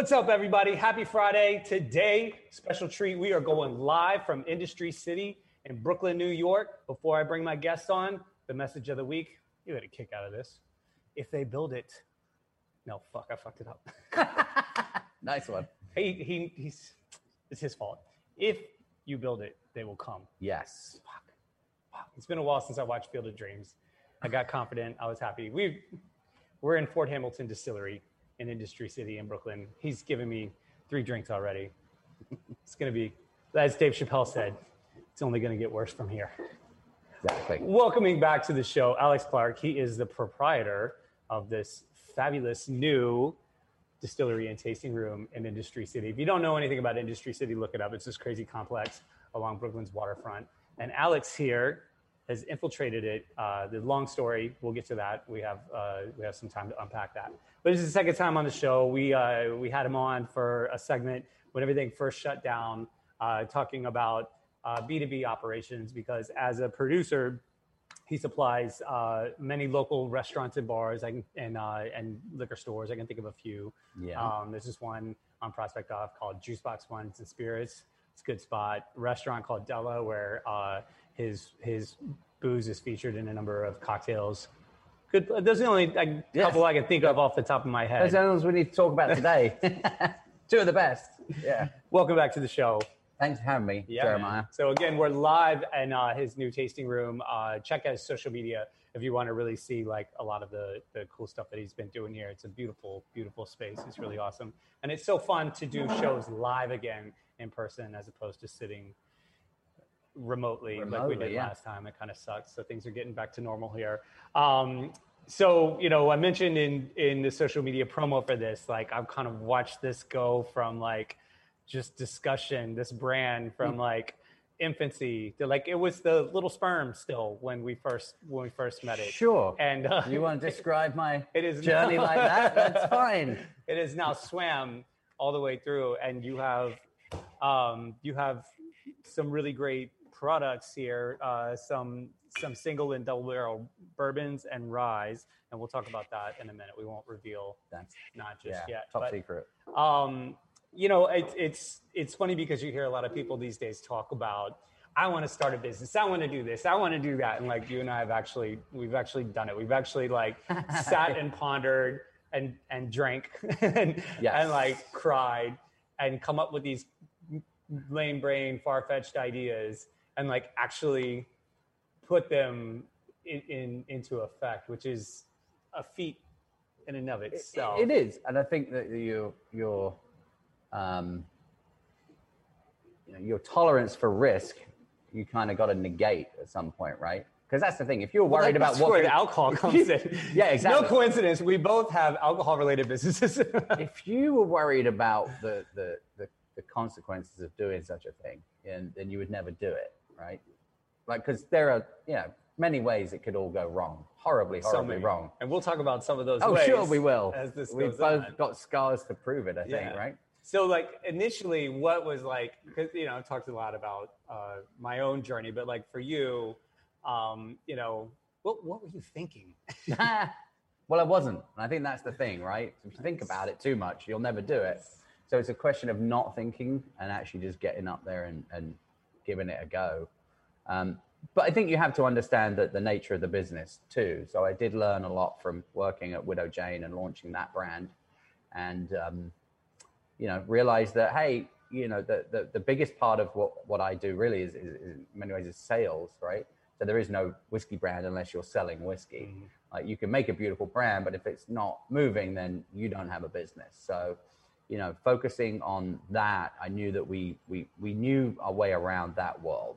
[0.00, 0.74] What's up, everybody?
[0.74, 1.62] Happy Friday.
[1.62, 3.18] Today, special treat.
[3.18, 5.36] We are going live from Industry City
[5.66, 6.86] in Brooklyn, New York.
[6.86, 9.32] Before I bring my guests on, the message of the week.
[9.66, 10.60] You get a kick out of this.
[11.16, 11.92] If they build it,
[12.86, 15.06] no, fuck, I fucked it up.
[15.22, 15.68] Nice one.
[15.94, 16.94] he, he, he's,
[17.50, 17.98] it's his fault.
[18.38, 18.56] If
[19.04, 20.22] you build it, they will come.
[20.38, 20.98] Yes.
[21.04, 21.34] Fuck.
[21.92, 22.06] Wow.
[22.16, 23.74] It's been a while since I watched Field of Dreams.
[24.22, 24.96] I got confident.
[24.98, 25.50] I was happy.
[25.50, 25.82] We,
[26.62, 28.00] we're in Fort Hamilton Distillery
[28.40, 29.68] in Industry City in Brooklyn.
[29.78, 30.50] He's given me
[30.88, 31.70] three drinks already.
[32.62, 33.12] It's going to be,
[33.54, 34.56] as Dave Chappelle said,
[35.12, 36.32] it's only going to get worse from here.
[37.22, 37.58] Exactly.
[37.60, 39.58] Welcoming back to the show, Alex Clark.
[39.58, 40.96] He is the proprietor
[41.28, 41.84] of this
[42.16, 43.36] fabulous new
[44.00, 46.08] distillery and tasting room in Industry City.
[46.08, 47.92] If you don't know anything about Industry City, look it up.
[47.92, 49.02] It's this crazy complex
[49.34, 50.46] along Brooklyn's waterfront.
[50.78, 51.82] And Alex here
[52.30, 53.26] has infiltrated it.
[53.36, 55.24] Uh, the long story, we'll get to that.
[55.26, 57.32] We have uh, we have some time to unpack that.
[57.62, 58.86] But this is the second time on the show.
[58.86, 62.86] We uh, we had him on for a segment when everything first shut down,
[63.20, 64.30] uh, talking about
[64.64, 67.42] uh, B2B operations because as a producer,
[68.06, 72.90] he supplies uh, many local restaurants and bars and and, uh, and liquor stores.
[72.90, 73.72] I can think of a few.
[74.00, 74.22] Yeah.
[74.22, 77.84] Um, there's this one on Prospect Off called Juice Box Wines and Spirits.
[78.20, 78.84] It's a good spot.
[78.96, 80.82] A restaurant called Della where uh,
[81.14, 81.96] his his
[82.40, 84.48] booze is featured in a number of cocktails.
[85.10, 85.26] Good.
[85.28, 86.44] Those are the only like, Yes.
[86.44, 88.04] couple I can think of off the top of my head.
[88.04, 89.56] Those are the ones we need to talk about today.
[90.50, 91.10] Two of the best.
[91.42, 91.68] Yeah.
[91.90, 92.82] Welcome back to the show.
[93.18, 94.32] Thanks for having me, Jeremiah.
[94.32, 94.46] man.
[94.50, 97.22] So again, we're live in uh, his new tasting room.
[97.28, 100.42] Uh, check out his social media if you want to really see like a lot
[100.42, 102.28] of the the cool stuff that he's been doing here.
[102.28, 103.78] It's a beautiful, beautiful space.
[103.88, 104.52] It's really awesome,
[104.82, 108.94] and it's so fun to do shows live again in person as opposed to sitting
[110.14, 111.46] remotely, like we did yeah.
[111.46, 111.86] last time.
[111.86, 112.54] It kind of sucks.
[112.54, 114.00] So things are getting back to normal here.
[114.34, 114.92] Um,
[115.26, 119.08] so you know, I mentioned in in the social media promo for this, like I've
[119.08, 121.16] kind of watched this go from like
[121.66, 124.14] just discussion, this brand from like
[124.58, 128.84] infancy to like it was the little sperm still when we first when we first
[128.84, 129.12] met it.
[129.12, 129.56] Sure.
[129.58, 132.54] And uh, You want to describe my It is journey not- like that?
[132.54, 133.38] That's fine.
[133.66, 134.84] it is now swam
[135.18, 136.72] all the way through and you have
[137.42, 138.44] um, you have
[139.02, 145.26] some really great products here uh, some some single and double barrel bourbons and ryes
[145.50, 146.74] and we'll talk about that in a minute.
[146.78, 149.46] We won't reveal That's not just yeah, yet top but, secret.
[149.76, 150.36] um,
[150.72, 153.80] you know it, it's it's funny because you hear a lot of people these days
[153.80, 154.58] talk about
[154.96, 155.96] i want to start a business.
[155.96, 156.64] I want to do this.
[156.66, 157.38] I want to do that.
[157.40, 159.56] And like you and i have actually we've actually done it.
[159.56, 160.36] We've actually like
[160.84, 162.00] sat and pondered
[162.32, 164.34] and and drank and, Yes.
[164.36, 165.56] and like cried
[165.98, 166.86] and come up with these
[167.90, 169.86] lame brain far-fetched ideas
[170.16, 171.26] and like actually
[172.06, 172.84] put them
[173.24, 175.24] in, in into effect which is
[175.74, 176.20] a feat
[176.88, 179.94] in and of itself It is, and I think that your your
[180.72, 181.24] um,
[183.06, 184.56] you know, your tolerance for risk,
[185.12, 187.26] you kind of got to negate at some point, right?
[187.46, 188.02] Because that's the thing.
[188.02, 190.18] If you're worried about what where the alcohol comes in.
[190.34, 190.82] Yeah, exactly.
[190.82, 191.40] No coincidence.
[191.40, 193.38] We both have alcohol-related businesses.
[193.78, 196.28] if you were worried about the, the, the,
[196.60, 200.40] the consequences of doing such a thing, and then you would never do it, right?
[201.06, 202.26] Like, because there are, you know,
[202.58, 205.04] many ways it could all go wrong, horribly, horribly many.
[205.04, 205.30] wrong.
[205.40, 206.40] and we'll talk about some of those.
[206.42, 207.32] Oh, sure, we will.
[207.36, 208.34] As this We've goes both on.
[208.36, 210.16] got scars to prove it, I think, right?
[210.42, 212.54] So, like initially, what was like?
[212.66, 216.00] Because you know, I've talked a lot about uh, my own journey, but like for
[216.00, 216.56] you,
[217.04, 218.10] um, you know,
[218.42, 219.54] what what were you thinking?
[220.88, 221.38] well, I wasn't.
[221.56, 222.74] And I think that's the thing, right?
[222.84, 224.82] If you think about it too much, you'll never do it.
[225.30, 228.74] So it's a question of not thinking and actually just getting up there and, and
[229.24, 230.08] giving it a go.
[230.66, 230.98] Um,
[231.36, 234.26] but I think you have to understand that the nature of the business too.
[234.28, 237.90] So I did learn a lot from working at Widow Jane and launching that brand,
[238.56, 239.30] and um,
[240.18, 243.80] you know, realize that hey, you know, the, the the biggest part of what what
[243.80, 246.44] I do really is, is, is in many ways is sales, right?
[246.76, 249.32] So there is no whiskey brand unless you're selling whiskey.
[249.72, 253.08] Like you can make a beautiful brand, but if it's not moving, then you don't
[253.08, 253.76] have a business.
[253.78, 254.16] So,
[254.70, 259.16] you know, focusing on that, I knew that we we we knew our way around
[259.16, 259.76] that world,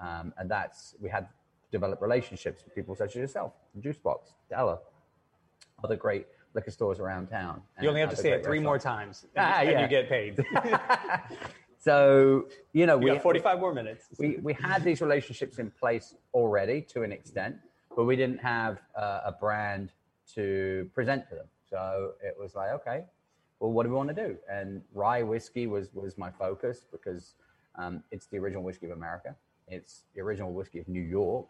[0.00, 1.28] um, and that's we had
[1.70, 4.78] developed relationships with people such as yourself, Juicebox, Della,
[5.84, 7.62] other great liquor stores around town.
[7.80, 9.82] You only have to say it three more times, and, Ah, and yeah.
[9.82, 10.42] you get paid.
[11.82, 14.04] So you know, We we got forty-five more minutes.
[14.18, 17.56] we, we had these relationships in place already to an extent,
[17.96, 19.90] but we didn't have uh, a brand
[20.34, 21.46] to present to them.
[21.70, 23.04] So it was like, okay,
[23.60, 24.36] well, what do we want to do?
[24.50, 27.34] And rye whiskey was was my focus because
[27.76, 29.36] um, it's the original whiskey of America.
[29.68, 31.48] It's the original whiskey of New York,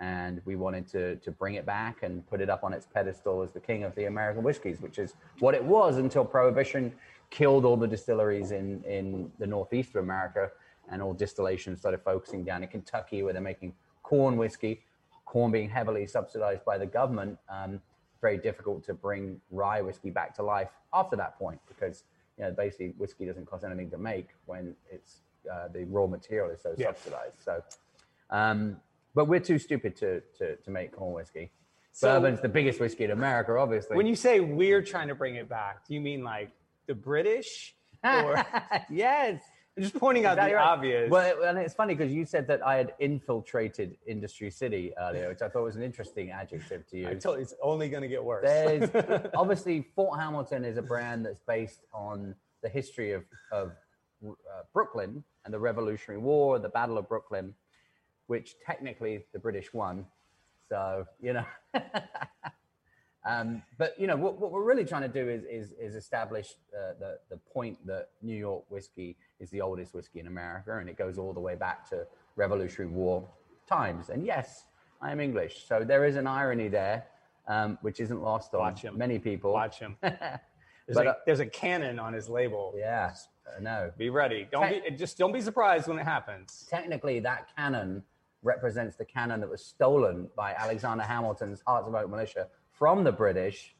[0.00, 3.42] and we wanted to to bring it back and put it up on its pedestal
[3.42, 6.92] as the king of the American whiskeys, which is what it was until Prohibition
[7.28, 10.50] killed all the distilleries in in the northeast of America,
[10.90, 14.82] and all distillation started focusing down in Kentucky, where they're making corn whiskey.
[15.26, 17.80] Corn being heavily subsidized by the government, um,
[18.20, 22.04] very difficult to bring rye whiskey back to life after that point because
[22.38, 26.50] you know basically whiskey doesn't cost anything to make when it's uh, the raw material
[26.50, 26.88] is so Yeah.
[26.88, 27.36] subsidized.
[27.42, 27.62] So,
[28.30, 28.76] um,
[29.14, 31.50] but we're too stupid to to, to make corn whiskey.
[31.92, 33.96] So- Bourbon's the biggest whiskey in America, obviously.
[33.96, 36.50] When you say we're trying to bring it back, do you mean like
[36.86, 37.74] the British?
[38.02, 38.42] Or
[38.88, 39.42] yes,
[39.78, 40.66] just pointing out Exactly the right.
[40.66, 41.10] obvious.
[41.10, 45.42] Well, and it's funny because you said that I had infiltrated Industry City earlier, which
[45.42, 47.24] I thought was an interesting adjective to I use.
[47.24, 48.44] you it's only going to get worse.
[48.44, 48.90] There's
[49.34, 53.72] obviously Fort Hamilton is a brand that's based on the history of, of
[54.26, 54.32] uh,
[54.72, 57.54] Brooklyn and the Revolutionary War, the Battle of Brooklyn,
[58.26, 60.04] which technically the British won.
[60.68, 61.44] So you know,
[63.24, 66.54] um, but you know what, what we're really trying to do is is, is establish
[66.74, 70.88] uh, the the point that New York whiskey is the oldest whiskey in America, and
[70.88, 72.06] it goes all the way back to
[72.36, 73.28] Revolutionary War
[73.68, 74.08] times.
[74.08, 74.64] And yes,
[75.02, 77.04] I am English, so there is an irony there,
[77.46, 78.96] um, which isn't lost on Watch him.
[78.96, 79.52] many people.
[79.52, 79.96] Watch him.
[80.02, 82.74] There's, But, a, uh, there's a cannon on his label.
[82.76, 83.12] Yeah,
[83.56, 83.92] I know.
[83.96, 84.48] Be ready.
[84.50, 86.66] Don't be just don't be surprised when it happens.
[86.68, 88.02] Technically, that cannon
[88.42, 92.48] represents the cannon that was stolen by Alexander Hamilton's Hearts of Oak militia
[92.80, 93.76] from the British,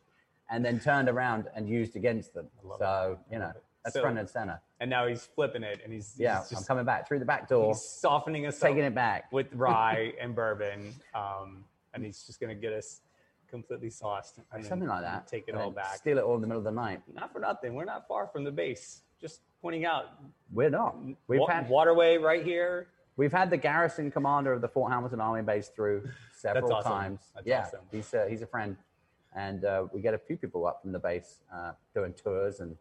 [0.50, 2.47] and then turned around and used against them.
[2.79, 3.52] So you know
[3.82, 4.61] that's So- front and center.
[4.79, 7.49] And now he's flipping it, and he's, Yeah, he's I'm coming back through the back
[7.49, 9.31] door, he's softening us taking up it back.
[9.31, 13.00] with rye and bourbon, um, and he's just gonna get us
[13.49, 14.38] completely sauced.
[14.52, 15.26] And Something like that.
[15.26, 15.97] Take it and all back.
[15.97, 17.02] Steal it all in the middle of the night.
[17.12, 17.75] Not for nothing.
[17.75, 19.02] We're not far from the base.
[19.20, 20.05] Just pointing out
[20.52, 20.97] We're not.
[21.26, 22.87] We've wa- had waterway right here.
[23.17, 26.91] we've had the garrison commander of the Fort Hamilton Army base through several awesome.
[26.93, 27.20] times.
[27.35, 27.81] That's yeah, awesome.
[27.91, 28.79] he's uh, he's a friend,
[29.34, 32.76] and uh, we get a few people up from the base uh, doing tours and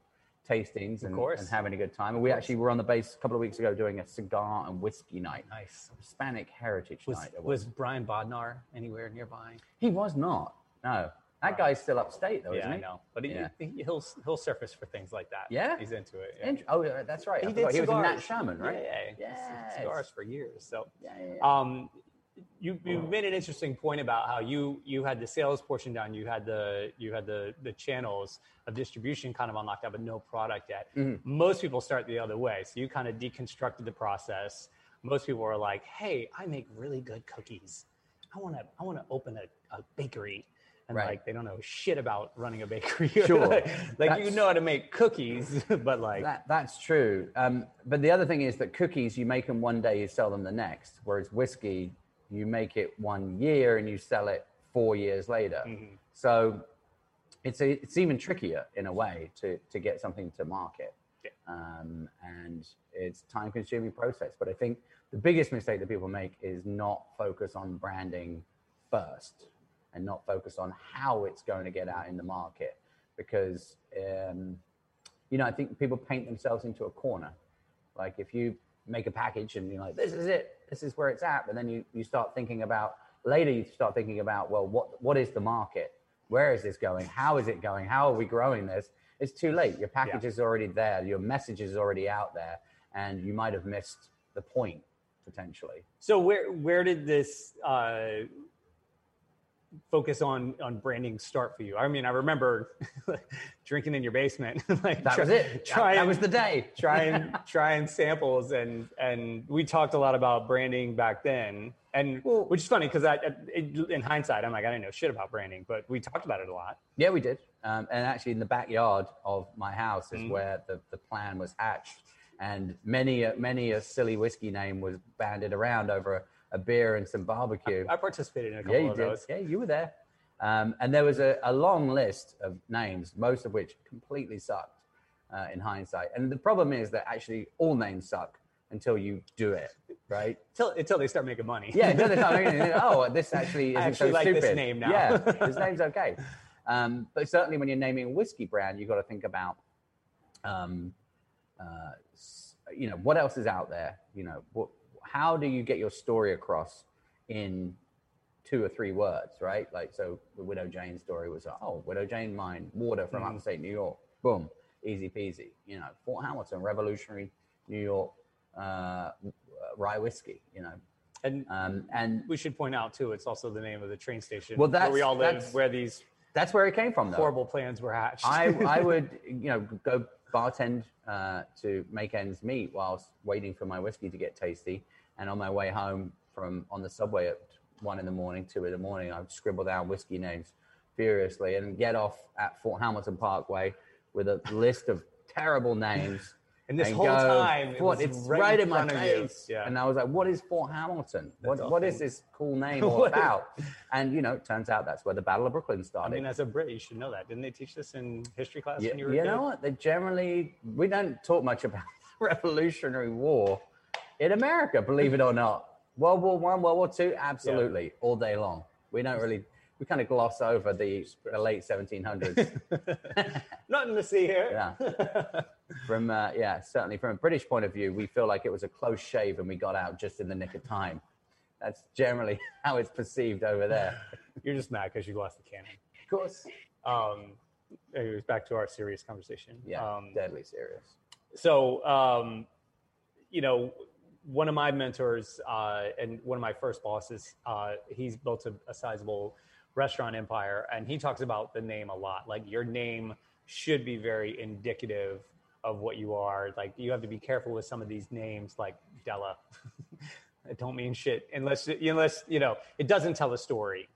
[0.49, 2.15] tastings and, and having a good time.
[2.15, 4.65] And we actually were on the base a couple of weeks ago doing a cigar
[4.67, 5.91] and whiskey night, Nice.
[5.99, 7.43] Hispanic Heritage Was Night.
[7.43, 9.57] was Brian Bodnar anywhere nearby?
[9.79, 10.55] he was not?
[10.83, 11.11] No,
[11.43, 12.77] that guy's still upstate though, yeah, isn't he?
[12.77, 13.01] I know.
[13.13, 13.49] But he, Yeah.
[13.59, 15.45] he, he'll he'll surface for things like that.
[15.51, 15.77] Yeah?
[15.77, 16.35] he's into it.
[16.39, 16.53] Yeah.
[16.67, 17.45] Oh, that's right.
[17.45, 18.17] He did he was a Nat.
[18.19, 18.79] Sherman, right?
[18.81, 19.27] Yeah, yeah.
[19.37, 19.75] Yes.
[19.77, 20.65] Cigars for years.
[20.67, 21.59] So, Yeah, yeah, yeah.
[21.59, 21.89] um,
[22.59, 26.13] you you made an interesting point about how you you had the sales portion down,
[26.13, 30.01] you had the you had the the channels of distribution kind of unlocked out, but
[30.01, 30.87] no product yet.
[30.95, 31.15] Mm-hmm.
[31.23, 34.69] Most people start the other way, so you kind of deconstructed the process.
[35.03, 37.85] Most people are like, "Hey, I make really good cookies.
[38.35, 40.45] I want to I want to open a, a bakery."
[40.89, 41.05] And Right.
[41.05, 43.09] like they don't know shit about running a bakery.
[43.27, 43.61] Sure.
[43.99, 47.29] like you know how to make cookies, but like That, that's true.
[47.35, 50.31] Um, but the other thing is that cookies, you make them one day, you sell
[50.31, 51.01] them the next.
[51.03, 51.93] Whereas whiskey,
[52.29, 55.63] you make it one year and you sell it four years later.
[55.67, 55.95] Mm-hmm.
[56.13, 56.61] So
[57.43, 60.93] it's a, it's even trickier in a way to to get something to market.
[61.23, 61.31] Yeah.
[61.47, 64.31] Um, and it's time consuming process.
[64.37, 64.77] But I think
[65.11, 68.43] the biggest mistake that people make is not focus on branding
[68.91, 69.47] first
[69.93, 72.77] and not focus on how it's going to get out in the market
[73.17, 74.55] because um,
[75.29, 77.31] you know, I think people paint themselves into a corner.
[77.97, 78.55] Like if you
[78.87, 81.55] make a package and you're like, this is it, this is where it's at, but
[81.55, 82.95] then you, you start thinking about
[83.25, 85.91] later you start thinking about, well, what what is the market?
[86.27, 87.05] Where is this going?
[87.07, 87.87] How is it going?
[87.87, 88.89] How are we growing this?
[89.19, 89.77] It's too late.
[89.77, 92.59] Your package is already there, your message is already out there,
[92.95, 94.81] and you might have missed the point
[95.25, 95.83] potentially.
[95.99, 98.25] So where where did this uh,
[99.91, 101.77] focus on on branding start for you?
[101.77, 102.71] I mean, I remember
[103.65, 104.63] drinking in your basement.
[104.83, 105.65] like That try- was it.
[105.65, 106.69] Try that and, was the day.
[106.79, 111.73] trying trying samples and and we talked a lot about branding back then.
[111.93, 113.17] And Well- which is funny because I,
[113.55, 116.49] in hindsight, I'm like I didn't know shit about branding, but we talked about it
[116.49, 116.77] a lot.
[116.97, 117.39] Yeah, we did.
[117.63, 120.29] Um, and actually, in the backyard of my house is Mhm.
[120.29, 122.03] where the, the plan was hatched.
[122.39, 126.95] And many, a- many a silly whiskey name was banded around over a, a beer
[126.95, 127.85] and some barbecue.
[127.89, 129.09] I participated in a couple yeah, you of did.
[129.09, 129.25] those.
[129.29, 129.93] Yeah, you were there.
[130.41, 134.79] Um, and there was a, a long list of names, most of which completely sucked
[135.35, 136.07] uh, in hindsight.
[136.15, 138.39] And the problem is that actually all names suck
[138.71, 139.73] until you do it,
[140.07, 140.37] right?
[140.53, 141.71] Until, until they start making money.
[141.73, 144.43] Yeah, until they start making it, oh, this actually isn't actually so like stupid.
[144.43, 144.91] this name now.
[144.91, 146.15] Yeah, this name's okay.
[146.67, 149.57] Um, but certainly when you're naming a whiskey brand, you've got to think about,
[150.43, 150.93] um,
[151.59, 151.91] uh,
[152.75, 153.97] you know, what else is out there?
[154.13, 154.69] You know, what,
[155.11, 156.85] how do you get your story across
[157.29, 157.75] in
[158.45, 159.67] two or three words, right?
[159.73, 163.35] Like, so the Widow Jane story was, oh, Widow Jane mine, water from Mhm.
[163.35, 164.49] upstate New York, boom,
[164.83, 165.49] easy peasy.
[165.65, 167.31] You know, Fort Hamilton, revolutionary
[167.67, 168.11] New York
[168.57, 169.11] uh,
[169.77, 170.73] rye whiskey, you know.
[171.23, 174.21] And Um, and we should point out too, it's also the name of the train
[174.21, 177.09] station Well, where we that's- all live, that's- where these that's where it came from,
[177.11, 177.17] though.
[177.17, 178.25] horrible plans were hatched.
[178.25, 183.65] I, I would, you know, go bartend uh, to make ends meet whilst waiting for
[183.65, 184.85] my whiskey to get tasty.
[185.19, 187.37] And on my way home from on the subway at
[187.81, 190.53] one in the morning, two in the morning, I'd scribble down whiskey names
[190.95, 193.73] furiously and get off at Fort Hamilton Parkway
[194.13, 196.33] with a list of terrible names.
[196.69, 198.91] And this and whole go, time, it "Fort- was it's right right, in my front
[198.91, 199.47] of you." face.
[199.49, 199.65] Yeah.
[199.65, 201.31] And I was like, what is Fort Hamilton?
[201.41, 203.45] What, what is this cool name all about?
[203.91, 206.13] And, you know, it turns out that's where the Battle of Brooklyn started.
[206.13, 207.27] I mean, as a Brit, you should know that.
[207.27, 209.63] Didn't they teach this in history class Yeah, when you were you know what?
[209.63, 211.81] They generally we don't talk much about
[212.19, 213.59] Revolutionary War
[214.19, 215.65] in America, believe it or not.
[215.97, 218.63] World War One, World War Two, absolutely, all day long.
[218.91, 219.43] We don't really
[219.79, 222.61] we kind of gloss over the, the late 1700s.
[223.69, 224.49] Nothing to see here.
[224.51, 225.41] Yeah.
[225.87, 228.63] from uh, yeah, certainly from a British point of view, we feel like it was
[228.63, 230.99] a close shave and we got out just in the nick of time.
[231.61, 233.97] That's generally how it's perceived over there.
[234.43, 235.71] You're just mad because you lost the cannon.
[236.03, 236.45] Of course.
[236.85, 237.33] Um,
[237.93, 239.57] was back to our serious conversation.
[239.65, 240.95] Yeah, Um, deadly serious.
[241.35, 242.47] so um,
[243.31, 243.71] you know
[244.23, 248.53] one of my mentors uh, and one of my first bosses uh, he's built a,
[248.67, 249.35] a sizable
[249.75, 252.27] restaurant empire and he talks about the name a lot.
[252.27, 255.21] Like your name should be very indicative
[255.63, 256.49] of what you are.
[256.57, 259.37] Like you have to be careful with some of these names like della.
[260.49, 263.87] It don't mean shit unless unless you know it doesn't tell a story.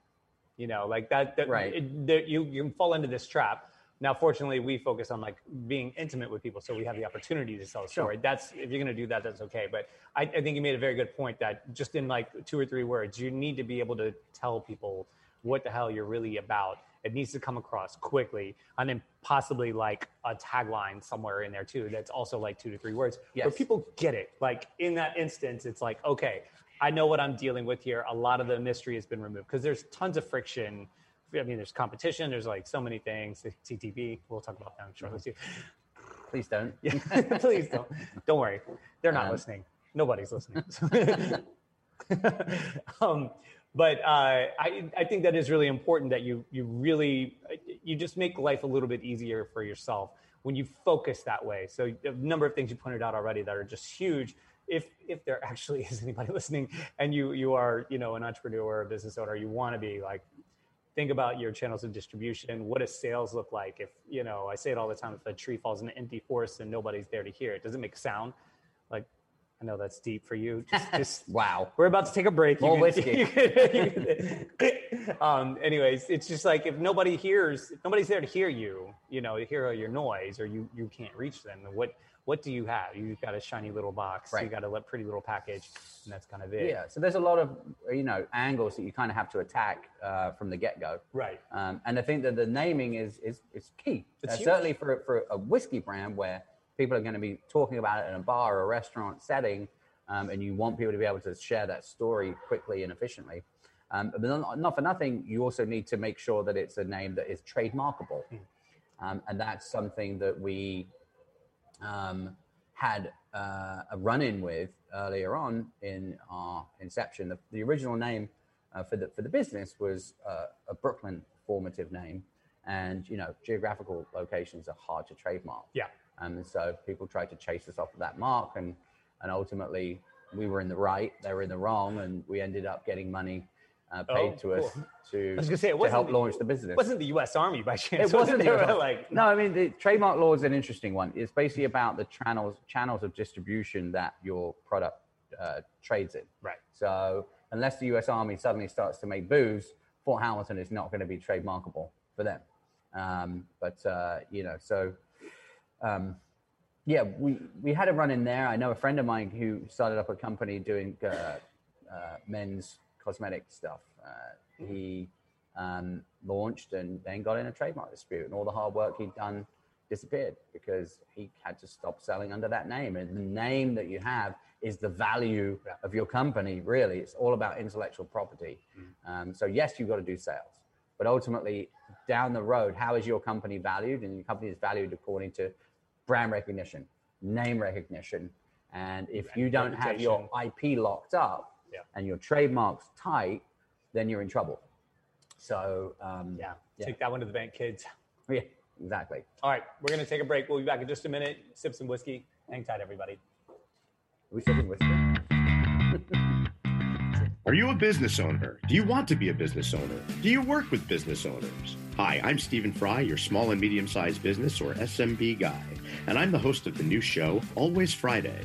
[0.56, 1.74] You know like that, that Right.
[1.74, 3.72] it, there, you, you can fall into this trap
[4.04, 7.56] now fortunately we focus on like being intimate with people so we have the opportunity
[7.56, 8.18] to tell a story.
[8.22, 10.74] That's if you're going to do that that's okay but I, I think you made
[10.74, 13.64] a very good point that just in like two or three words you need to
[13.64, 15.08] be able to tell people
[15.42, 16.78] what the hell you're really about.
[17.02, 21.64] It needs to come across quickly and then possibly like a tagline somewhere in there
[21.64, 23.18] too that's also like two to three words.
[23.46, 24.32] Where people get it.
[24.40, 26.42] Like in that instance it's like okay
[26.80, 28.04] i know what i'm dealing with here.
[28.10, 30.88] A lot of the mystery has been removed because there's tons of friction
[31.40, 32.30] I mean, there's competition.
[32.30, 33.44] There's like so many things.
[33.68, 34.20] TTB.
[34.28, 35.34] We'll talk about them shortly too.
[36.30, 36.74] Please don't.
[36.82, 36.98] Yeah,
[37.38, 37.88] please don't.
[38.26, 38.60] Don't worry.
[39.02, 39.64] They're not Um, listening.
[39.94, 40.64] Nobody's listening.
[43.00, 43.30] um,
[43.74, 47.38] but uh, I, I think that is really important that you you really
[47.82, 50.10] you just make life a little bit easier for yourself
[50.42, 51.66] when you focus that way.
[51.68, 54.36] So a number of things you pointed out already that are just huge.
[54.66, 58.62] If if there actually is anybody listening, and you you are you know an entrepreneur
[58.62, 60.22] or a business owner, you want to be like
[60.94, 62.64] think about your channels of distribution.
[62.66, 63.76] What does sales look like?
[63.80, 65.14] If you know, I say it all the time.
[65.14, 67.74] If a tree falls in an empty forest and nobody's there to hear it, does
[67.74, 68.32] it make sound?
[68.90, 69.04] Like,
[69.60, 70.64] I know that's deep for you.
[70.70, 71.72] Just, just Wow.
[71.76, 72.60] we're about to take a break.
[72.60, 73.10] More whiskey.
[73.18, 78.20] you can- you can- um, anyways, it's just like if nobody hears, if nobody's there
[78.20, 81.60] to hear you, you know, hear your noise, or you you can't reach them.
[81.74, 81.94] What
[82.24, 82.96] what do you have?
[82.96, 84.32] You've got a shiny little box.
[84.32, 84.50] You Right.
[84.50, 85.68] got a pretty little package,
[86.04, 86.70] and that's kind of it.
[86.70, 86.88] Yeah.
[86.88, 87.56] So there's a lot of
[87.92, 91.00] you know angles that you kind of have to attack uh, from the get go.
[91.12, 91.40] Right.
[91.52, 94.06] Um, and I think that the naming is is, is key.
[94.26, 96.42] Uh, certainly for for a whiskey brand where
[96.78, 99.68] people are going to be talking about it in a bar or a restaurant setting,
[100.08, 103.42] um, and you want people to be able to share that story quickly and efficiently.
[103.90, 106.84] Um, but not, not for nothing, you also need to make sure that it's a
[106.84, 108.22] name that is trademarkable,
[109.00, 110.88] um, and that's something that we
[111.84, 112.36] um,
[112.74, 117.28] had uh, a run-in with earlier on in our inception.
[117.28, 118.28] The, the original name
[118.74, 122.24] uh, for the for the business was uh, a Brooklyn formative name,
[122.66, 125.66] and you know geographical locations are hard to trademark.
[125.74, 125.86] Yeah.
[126.18, 128.74] Um, and so people tried to chase us off of that mark, and
[129.22, 130.00] and ultimately
[130.34, 133.10] we were in the right, they were in the wrong, and we ended up getting
[133.10, 133.46] money
[133.92, 134.72] uh, paid Oh, to us
[135.10, 136.70] to, I was gonna say, it to help the- launch the business.
[136.72, 137.36] It wasn't the U.S.
[137.36, 138.12] Army by chance.
[138.12, 140.52] It wasn't They the were US like no, I mean the trademark law is an
[140.52, 141.12] interesting one.
[141.14, 144.98] It's basically about the channels channels of distribution that your product
[145.40, 146.22] uh, trades in.
[146.42, 146.58] Right.
[146.72, 148.08] So unless the U.S.
[148.08, 149.74] Army suddenly starts to make booze,
[150.04, 152.40] Fort Hamilton is not going to be trademarkable for them.
[152.94, 154.92] Um, but uh, you know, so
[155.82, 156.16] um,
[156.86, 158.46] yeah, we we had a run in there.
[158.48, 161.36] I know a friend of mine who started up a company doing uh, uh,
[162.26, 163.80] men's cosmetic stuff.
[164.04, 164.08] Uh,
[164.58, 165.08] he
[165.56, 169.14] um, launched and then got in a trademark dispute, and all the hard work he'd
[169.14, 169.46] done
[169.90, 172.96] disappeared because he had to stop selling under that name.
[172.96, 175.74] And the name that you have is the value Yeah.
[175.82, 176.60] of your company.
[176.60, 178.58] Really, it's all about intellectual property.
[179.06, 180.62] Um, so yes, you've got to do sales,
[180.96, 181.68] but ultimately,
[182.08, 184.02] down the road, how is your company valued?
[184.02, 185.52] And your company is valued according to
[186.06, 186.86] brand recognition,
[187.20, 188.30] name recognition,
[188.72, 191.80] and if you don't have your IP locked up Yeah.
[191.96, 193.42] and your trademarks tight,
[193.92, 194.60] then you're in trouble.
[195.38, 196.86] So um, yeah, Yeah.
[196.86, 197.84] take that one to the bank, kids.
[198.30, 198.40] yeah,
[198.80, 199.22] exactly.
[199.42, 200.48] All right, we're gonna take a break.
[200.48, 201.38] We'll be back in just a minute.
[201.54, 202.26] Sip some whiskey.
[202.48, 203.18] Hang tight, everybody.
[203.48, 203.54] Are
[204.30, 204.86] we sipping whiskey?
[207.46, 208.58] Are you a business owner?
[208.68, 210.02] Do you want to be a business owner?
[210.22, 211.76] Do you work with business owners?
[211.96, 215.62] Hi, I'm Stephen Fry, your small and medium sized business or SMB guy,
[216.06, 218.44] and I'm the host of the new show, Always Friday.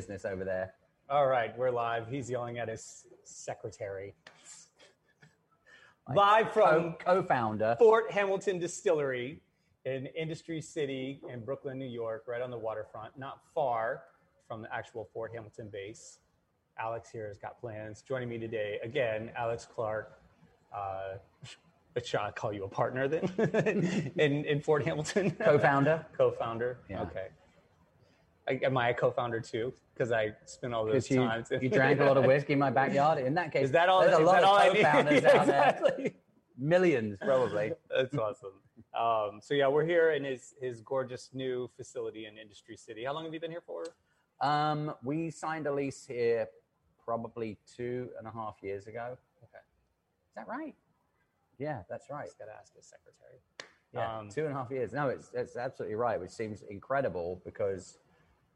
[0.00, 0.72] Business over there.
[1.10, 2.08] All right, we're live.
[2.08, 4.14] He's yelling at his secretary.
[6.16, 7.76] Live from Co- co-founder.
[7.78, 9.42] Fort Hamilton Distillery
[9.84, 14.04] in Industry City in Brooklyn, New York, right on the waterfront, not far
[14.48, 16.20] from the actual Fort Hamilton base.
[16.78, 18.00] Alex here has got plans.
[18.00, 20.18] Joining me today, again, Alex Clark.
[20.74, 21.18] Uh,
[22.02, 25.32] shall I call you a partner then in, in Fort Hamilton?
[25.32, 26.06] Co-founder.
[26.16, 26.78] co-founder.
[26.88, 27.02] Yeah.
[27.02, 27.26] Okay.
[28.48, 29.72] I, am I a co-founder too?
[29.94, 31.48] Because I spent all those you, times.
[31.60, 33.18] you drank a lot of whiskey in my backyard.
[33.24, 34.00] In that case, Is that all?
[34.00, 35.68] There's a lot of co-founders Yeah, out there.
[35.78, 36.14] exactly.
[36.58, 37.72] Millions, probably.
[37.94, 38.52] That's awesome.
[38.98, 43.04] Um, so yeah, we're here in his his gorgeous new facility in Industry City.
[43.04, 43.84] How long have you been here for?
[44.40, 46.48] Um, we signed a lease here
[47.04, 49.16] probably two and a half years ago.
[49.42, 49.58] Okay.
[50.28, 50.74] Is that right?
[51.58, 52.24] Yeah, that's right.
[52.26, 53.38] Just gotta ask his secretary.
[53.92, 54.92] Yeah, Um, two and a half years.
[54.92, 57.98] No, it's it's absolutely right, which seems incredible because,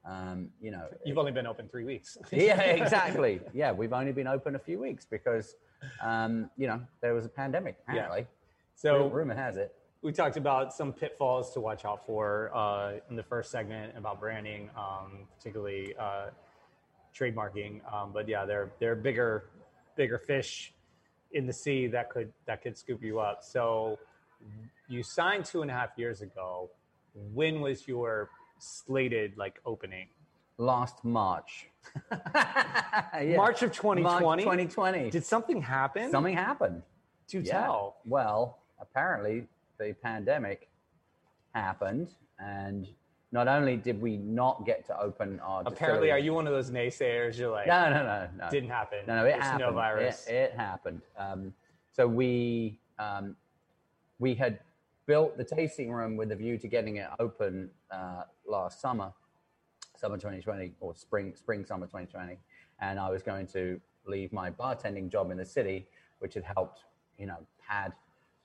[0.05, 2.19] um, you know, You've only been open three weeks.
[2.31, 3.41] yeah, exactly.
[3.53, 5.57] Yeah, we've only been open a few weeks because,
[6.03, 7.77] um, you know, there was a pandemic.
[7.89, 8.27] Apparently,
[8.75, 9.75] So rumor has it.
[10.03, 14.21] we talked about some pitfalls to watch out for uh, in the first segment about
[14.21, 16.27] branding, um, particularly uh,
[17.19, 17.81] trademarking.
[17.93, 19.45] Um, but yeah, they're they're bigger
[19.97, 20.75] bigger fish
[21.33, 23.43] in the sea that could that could scoop you up.
[23.43, 23.99] So
[24.89, 26.71] you signed two and a half years ago.
[27.33, 30.09] When was your slated like opening?
[30.59, 31.69] Last March.
[33.21, 33.37] Yeah.
[33.37, 34.03] March of 2020?
[34.03, 35.11] March 2020.
[35.11, 36.11] Did something happen?
[36.11, 36.83] Something happened.
[37.29, 37.63] to Yeah.
[37.63, 37.97] tell.
[38.05, 39.47] Well, apparently
[39.79, 40.69] the pandemic
[41.55, 42.87] happened, and
[43.33, 46.53] not only did we not get to open our Apparently, distillery- are you one of
[46.53, 47.39] those naysayers?
[47.39, 48.51] You're like, No, no, no, no.
[48.51, 48.99] didn't happen.
[49.07, 49.61] No, no, it There's happened.
[49.61, 50.27] No virus.
[50.27, 51.01] It, it happened.
[51.19, 51.53] Um,
[51.93, 53.37] so we um,
[54.19, 54.59] we had
[55.07, 59.13] built the tasting room with a view to getting it open uh, last summer,
[59.97, 62.39] summer 2020 or spring spring summer 2020,
[62.81, 65.87] and I was going to leave my bartending job in the city,
[66.19, 66.81] which had helped
[67.19, 67.93] you know pad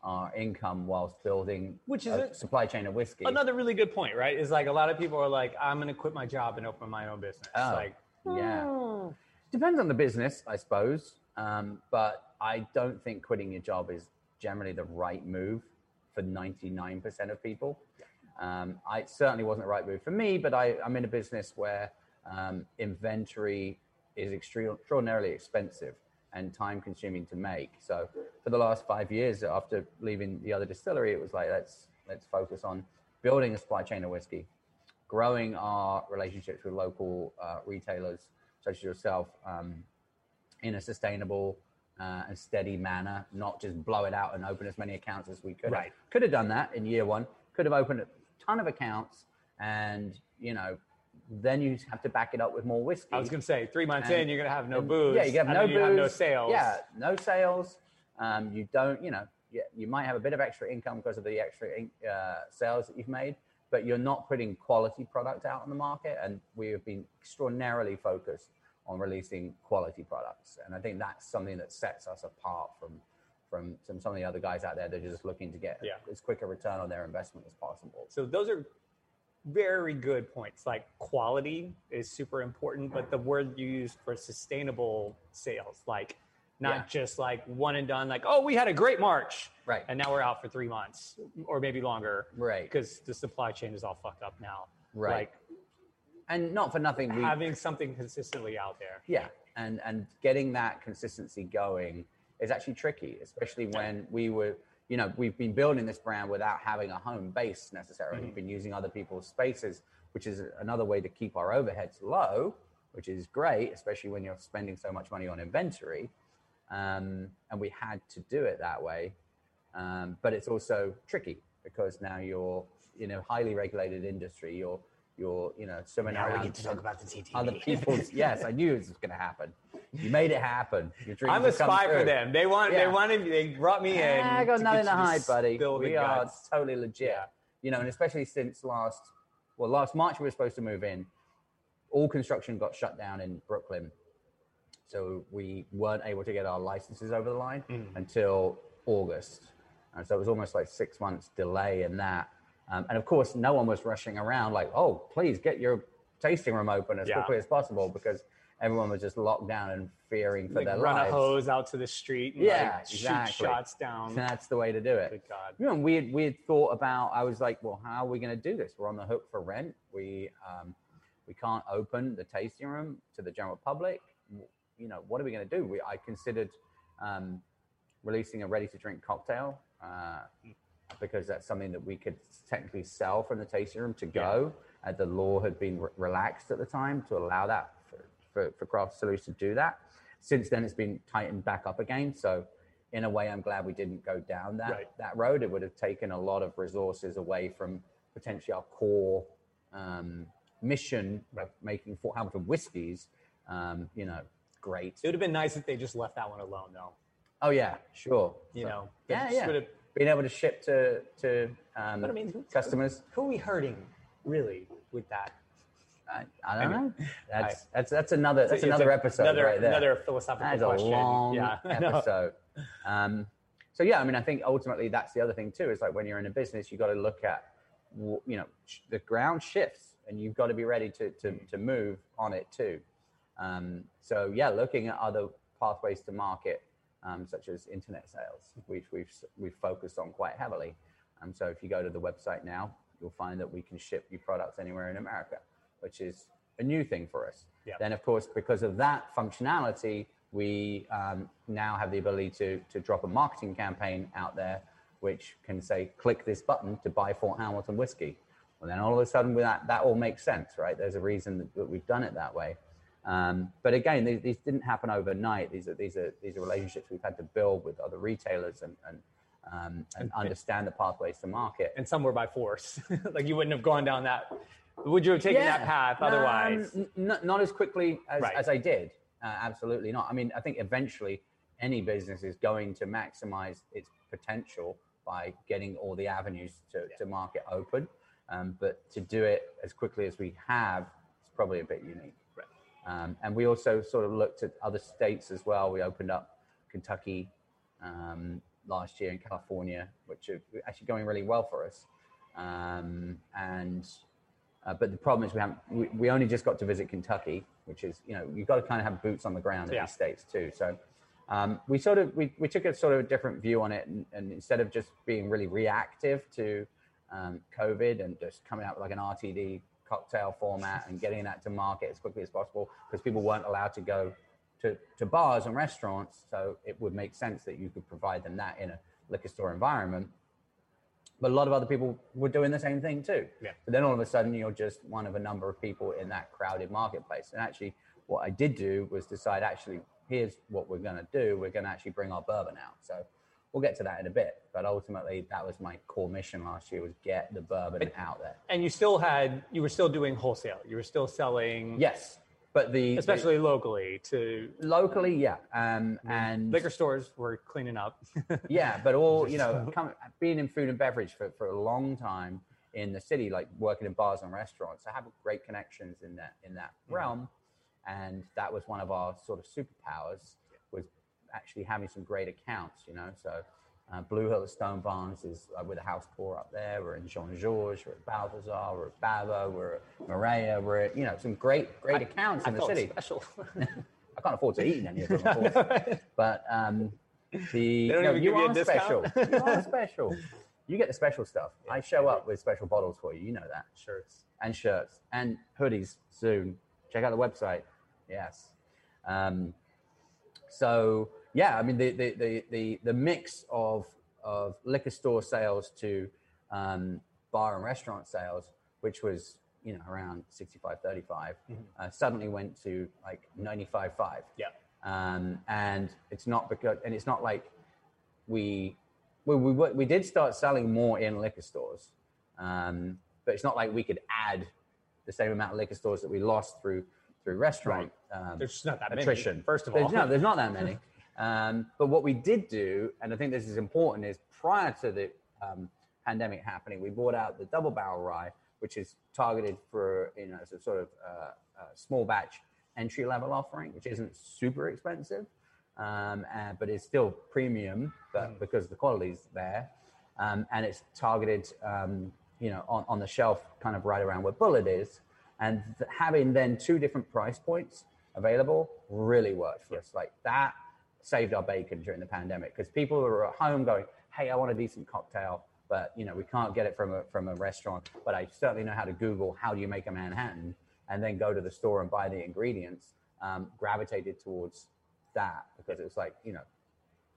[0.01, 3.25] our income whilst building Which is a a- supply chain of whiskey.
[3.25, 4.37] Another really good point, right?
[4.37, 6.65] Is like a lot of people are like, I'm going to quit my job and
[6.65, 7.49] open my own business.
[7.53, 7.73] Oh.
[7.73, 7.95] Like,
[8.25, 9.09] Yeah.
[9.51, 11.15] Depends on the business, I suppose.
[11.35, 14.07] Um, but I don't think quitting your job is
[14.39, 15.63] generally the right move
[16.13, 17.79] for 99% of people.
[18.39, 21.53] Um, I certainly wasn't the right move for me, but I, I'm in a business
[21.55, 21.91] where
[22.29, 23.79] um, inventory
[24.15, 25.95] is extraordinarily expensive
[26.33, 27.71] and time consuming to make.
[27.79, 28.07] So
[28.43, 32.25] for the last five years after leaving the other distillery, it was like, let's, let's
[32.25, 32.83] focus on
[33.21, 34.45] building a supply chain of whiskey,
[35.07, 38.27] growing our relationships with local uh, retailers,
[38.63, 39.83] such as yourself, um,
[40.61, 41.57] in a sustainable
[41.99, 45.43] uh, and steady manner, not just blow it out and open as many accounts as
[45.43, 45.71] we could.
[45.71, 45.91] Right.
[46.11, 47.27] Could have done that in year one.
[47.53, 48.07] Could have opened a
[48.43, 49.25] ton of accounts,
[49.59, 50.77] and you know,
[51.29, 53.09] then you have to back it up with more whiskey.
[53.11, 54.87] I was going to say, three months And- in, you're going to have no and-
[54.87, 55.15] booze.
[55.17, 55.73] Yeah, you have no then booze.
[55.73, 56.51] you have no sales.
[56.51, 57.77] Yeah, no sales.
[58.17, 61.17] Um, you don't, you know, you, you might have a bit of extra income because
[61.17, 63.35] of the extra in- uh, sales that you've made,
[63.71, 66.17] but you're not putting quality product out on the market.
[66.23, 68.49] And we have been extraordinarily focused
[68.89, 70.57] on releasing quality products.
[70.65, 72.93] And I think that's something that sets us apart from
[73.49, 75.79] from some, some of the other guys out there that are just looking to get
[75.81, 75.93] Yeah.
[76.11, 78.05] as quick a return on their investment as possible.
[78.07, 78.63] So those are
[79.45, 80.67] very good points.
[80.67, 86.15] Like quality is super important, but the word you use for sustainable sales, like
[86.59, 86.85] not Yeah.
[86.85, 89.49] just like one and done, like, oh, we had a great March.
[89.65, 89.83] Right.
[89.87, 92.27] And now we're out for three months or maybe longer.
[92.37, 92.61] Right.
[92.65, 94.65] Because the supply chain is all fucked up now.
[94.93, 95.11] Right.
[95.11, 95.33] Like
[96.29, 99.01] And not for nothing, we, having something consistently out there.
[99.07, 102.05] Yeah, and and getting that consistency going
[102.39, 104.55] is actually tricky, especially when we were,
[104.87, 108.21] you know, we've been building this brand without having a home base necessarily.
[108.23, 109.81] We've been using other people's spaces,
[110.13, 112.55] which is another way to keep our overheads low,
[112.93, 116.09] which is great, especially when you're spending so much money on inventory.
[116.71, 119.13] Um, and we had to do it that way,
[119.73, 122.63] um, but it's also tricky because now you're
[122.99, 124.55] in a highly regulated industry.
[124.55, 124.79] You're
[125.19, 127.31] you're you know swimming around about the TTB.
[127.35, 128.11] other people's.
[128.13, 129.51] yes, I knew it was going to happen.
[129.93, 130.91] You made it happen.
[131.05, 132.31] Your I'm a spy for them.
[132.31, 132.71] They want.
[132.71, 132.87] They Yeah.
[132.91, 133.25] wanted.
[133.25, 134.19] They brought me in.
[134.21, 135.57] I got to nothing get to hide, buddy.
[135.57, 136.47] We are guts.
[136.51, 137.09] totally legit.
[137.09, 137.25] Yeah.
[137.61, 139.01] You know, and especially since last,
[139.57, 141.05] well, last March we were supposed to move in.
[141.91, 143.91] All construction got shut down in Brooklyn,
[144.87, 147.87] so we weren't able to get our licenses over the line Mm.
[147.95, 149.47] until August,
[149.95, 152.29] and so it was almost like six months delay in that.
[152.71, 155.85] Um, and of course, no one was rushing around like, "Oh, please get your
[156.19, 157.15] tasting room open as Yeah.
[157.15, 158.23] quickly as possible," because
[158.61, 161.11] everyone was just locked down and fearing for Like their run lives.
[161.13, 162.35] Run a hose out to the street.
[162.35, 164.15] And Yeah, like, shoot shots down.
[164.15, 165.11] That's the way to do it.
[165.11, 165.55] Good God.
[165.57, 167.11] You know, we had, we had thought about.
[167.13, 168.73] I was like, well, how are we going to do this?
[168.77, 169.75] We're on the hook for rent.
[169.91, 170.75] We um,
[171.27, 174.01] we can't open the tasting room to the general public.
[174.77, 175.65] You know, what are we going to do?
[175.65, 176.49] We I considered
[177.01, 177.41] um,
[178.03, 180.21] releasing a ready-to-drink cocktail uh,
[180.99, 182.15] because that's something that we could
[182.49, 184.53] technically sell from the tasting room to go.
[184.85, 188.51] Uh, the law had been re- relaxed at the time to allow that for, for,
[188.57, 189.79] for craft distilleries to do that.
[190.21, 192.15] Since then, it's been tightened back up again.
[192.15, 192.45] So,
[192.91, 194.87] in a way, I'm glad we didn't go down that Right.
[194.97, 195.43] that road.
[195.43, 197.81] It would have taken a lot of resources away from
[198.13, 199.23] potentially our core
[199.73, 200.25] um,
[200.61, 203.07] mission of making Fort Hamilton whiskies.
[203.47, 204.21] Um, you know,
[204.59, 204.99] great.
[205.03, 206.93] It would have been nice if they just left that one alone, though.
[207.41, 208.35] Oh yeah, sure.
[208.53, 209.59] You So- know, yeah, yeah.
[209.99, 213.01] Would've- Being able to ship to to um, But I mean, who- customers.
[213.11, 213.77] Who are we hurting,
[214.25, 215.31] really, with that?
[216.11, 216.93] I, I don't I know.
[217.31, 219.69] That's that's that's another that's It's another a- episode Another, right there.
[219.71, 220.89] another philosophical That is a question.
[220.91, 222.33] long yeah, episode.
[222.85, 223.27] Um,
[223.73, 225.69] so yeah, I mean, I think ultimately that's the other thing too.
[225.69, 227.43] Is like when you're in a business, you got to look at,
[227.95, 228.45] you know,
[228.89, 232.47] the ground shifts, and you've got to be ready to to, to move on it
[232.51, 232.79] too.
[233.37, 235.27] Um, so yeah, looking at other
[235.61, 236.61] pathways to market,
[237.03, 240.75] um, such as internet sales, which we've we've focused on quite heavily.
[241.21, 244.05] And so if you go to the website now, you'll find that we can ship
[244.09, 245.37] you products anywhere in America,
[245.81, 246.27] which is
[246.59, 247.45] a new thing for us.
[247.65, 247.75] Yeah.
[247.79, 252.79] Then, of course, because of that functionality, we um, now have the ability to, to
[252.79, 254.61] drop a marketing campaign out there,
[254.99, 258.17] which can say, click this button to buy Fort Hamilton whiskey.
[258.59, 260.77] Well, then all of a sudden, with that, that all makes sense, right?
[260.77, 262.57] There's a reason that we've done it that way.
[263.09, 265.51] Um, but again, these, these didn't happen overnight.
[265.51, 268.75] These are these are these are relationships we've had to build with other retailers and
[268.87, 268.99] and
[269.51, 271.73] um, and understand the pathways to market.
[271.75, 272.79] And some were by force.
[273.13, 274.31] like you wouldn't have gone down that.
[274.85, 276.75] Would you have taken that path otherwise?
[276.75, 278.35] Um, n- not as quickly as, Right.
[278.35, 278.91] as I did.
[279.23, 280.07] Uh, absolutely not.
[280.09, 281.21] I mean, I think eventually
[281.59, 287.05] any business is going to maximize its potential by getting all the avenues to, to
[287.05, 287.87] market open.
[288.29, 290.83] Um, but to do it as quickly as we have,
[291.23, 292.15] it's probably a bit unique.
[292.85, 295.71] Um, and we also sort of looked at other states as well.
[295.71, 296.39] We opened up
[296.71, 297.29] Kentucky
[297.83, 301.85] um, last year in California, which are actually going really well for us.
[302.35, 303.87] Um, and
[304.65, 305.57] uh, but the problem is we haven't.
[305.69, 308.61] We, we only just got to visit Kentucky, which is you know you've got to
[308.61, 309.85] kind of have boots on the ground in Yeah.
[309.85, 310.51] these states too.
[310.53, 310.77] So
[311.29, 313.87] um, we sort of we, we took a sort of a different view on it,
[313.87, 316.65] and, and instead of just being really reactive to
[317.11, 321.41] um, COVID and just coming out with like an RTD cocktail format and getting that
[321.43, 324.13] to market as quickly as possible, because people weren't allowed to go
[324.61, 328.37] to, to bars and restaurants, so it would make sense that you could provide them
[328.37, 330.07] that in a liquor store environment.
[331.21, 333.27] But a lot of other people were doing the same thing too.
[333.41, 333.51] Yeah.
[333.65, 336.07] But then all of a sudden, you're just one of a number of people in
[336.09, 337.31] that crowded marketplace.
[337.33, 337.73] And actually,
[338.07, 341.37] what I did do was decide actually, here's what we're going to do.
[341.37, 342.75] We're going to actually bring our bourbon out.
[342.81, 343.05] So
[343.53, 344.35] we'll get to that in a bit.
[344.53, 348.35] But ultimately, that was my core mission last year was get the bourbon out there.
[348.49, 350.59] And you still had, you were still doing wholesale.
[350.67, 352.19] You were still selling, Yes,
[352.53, 358.03] but the especially locally to locally, yeah, um, and liquor stores were cleaning up.
[358.49, 361.95] yeah, but all you know, come, being in food and beverage for, for a long
[361.95, 362.41] time
[362.73, 366.33] in the city, like working in bars and restaurants, I have great connections in that
[366.43, 367.27] in that realm,
[367.87, 370.38] and that was one of our sort of superpowers
[371.33, 373.09] actually having some great accounts, you know.
[373.21, 373.31] So
[373.91, 376.81] uh, Blue Hill at Stone Barns is uh, with a house pour up there.
[376.83, 380.97] We're in Jean Georges, we're at Balthazar, we're at Babbo, we're at Marea, we're at
[380.97, 382.87] you know some great great accounts I in the city.
[382.91, 383.23] special.
[384.17, 385.99] I can't afford to eat in any of them, of course.
[386.17, 386.91] but um,
[387.53, 389.05] the no, you are special.
[389.15, 390.15] you are special.
[390.67, 391.51] You get the special stuff.
[391.69, 393.21] I show up with special bottles for you.
[393.21, 393.65] You know that.
[393.73, 394.25] Shirts.
[394.41, 396.57] And shirts and hoodies soon.
[396.93, 397.63] Check out the website.
[398.09, 398.49] Yes.
[399.07, 399.53] Um,
[400.49, 403.85] so yeah, I mean the the the the, the mix of
[404.23, 406.09] of liquor store sales to
[406.51, 406.99] um,
[407.31, 408.45] bar and restaurant sales,
[408.81, 411.35] which was you know around 65 35
[411.79, 414.45] uh, suddenly went to like 95 5 Yeah.
[414.83, 417.43] um, and it's not because and it's not like
[418.27, 418.75] we
[419.25, 421.91] we, we we did start selling more in liquor stores
[422.37, 424.47] um, but it's not like we could add
[425.05, 426.83] the same amount of liquor stores that we lost through
[427.25, 429.01] through restaurant um, There's just not that many.
[429.01, 429.43] attrition.
[429.45, 430.77] First of There's- all, no, there's not that many.
[431.19, 434.91] Um, but what we did do, and I think this is important, is prior to
[434.91, 435.69] the um,
[436.07, 440.37] pandemic happening, we brought out the double barrel rye, which is targeted for you know
[440.41, 442.35] as a sort of uh, uh, small batch
[442.77, 445.25] entry level offering, which isn't super expensive,
[445.77, 449.69] um, and, but it's still premium, but because the quality's there,
[450.19, 454.23] um, and it's targeted, um, you know, on, on the shelf, kind of right around
[454.23, 455.01] where Bulleit is,
[455.41, 457.83] and th- having then two different price points
[458.15, 459.91] available really worked for us.
[459.93, 460.53] Like that
[461.01, 463.85] saved our bacon during the pandemic because people were at home going,
[464.15, 467.03] "Hey, I want a decent cocktail." But you know we can't get it from a
[467.11, 467.89] from a restaurant.
[468.05, 470.55] But I certainly know how to Google how do you make a Manhattan,
[470.89, 472.95] and then go to the store and buy the ingredients.
[473.21, 474.67] Um, gravitated towards
[475.13, 476.41] that because it was like you know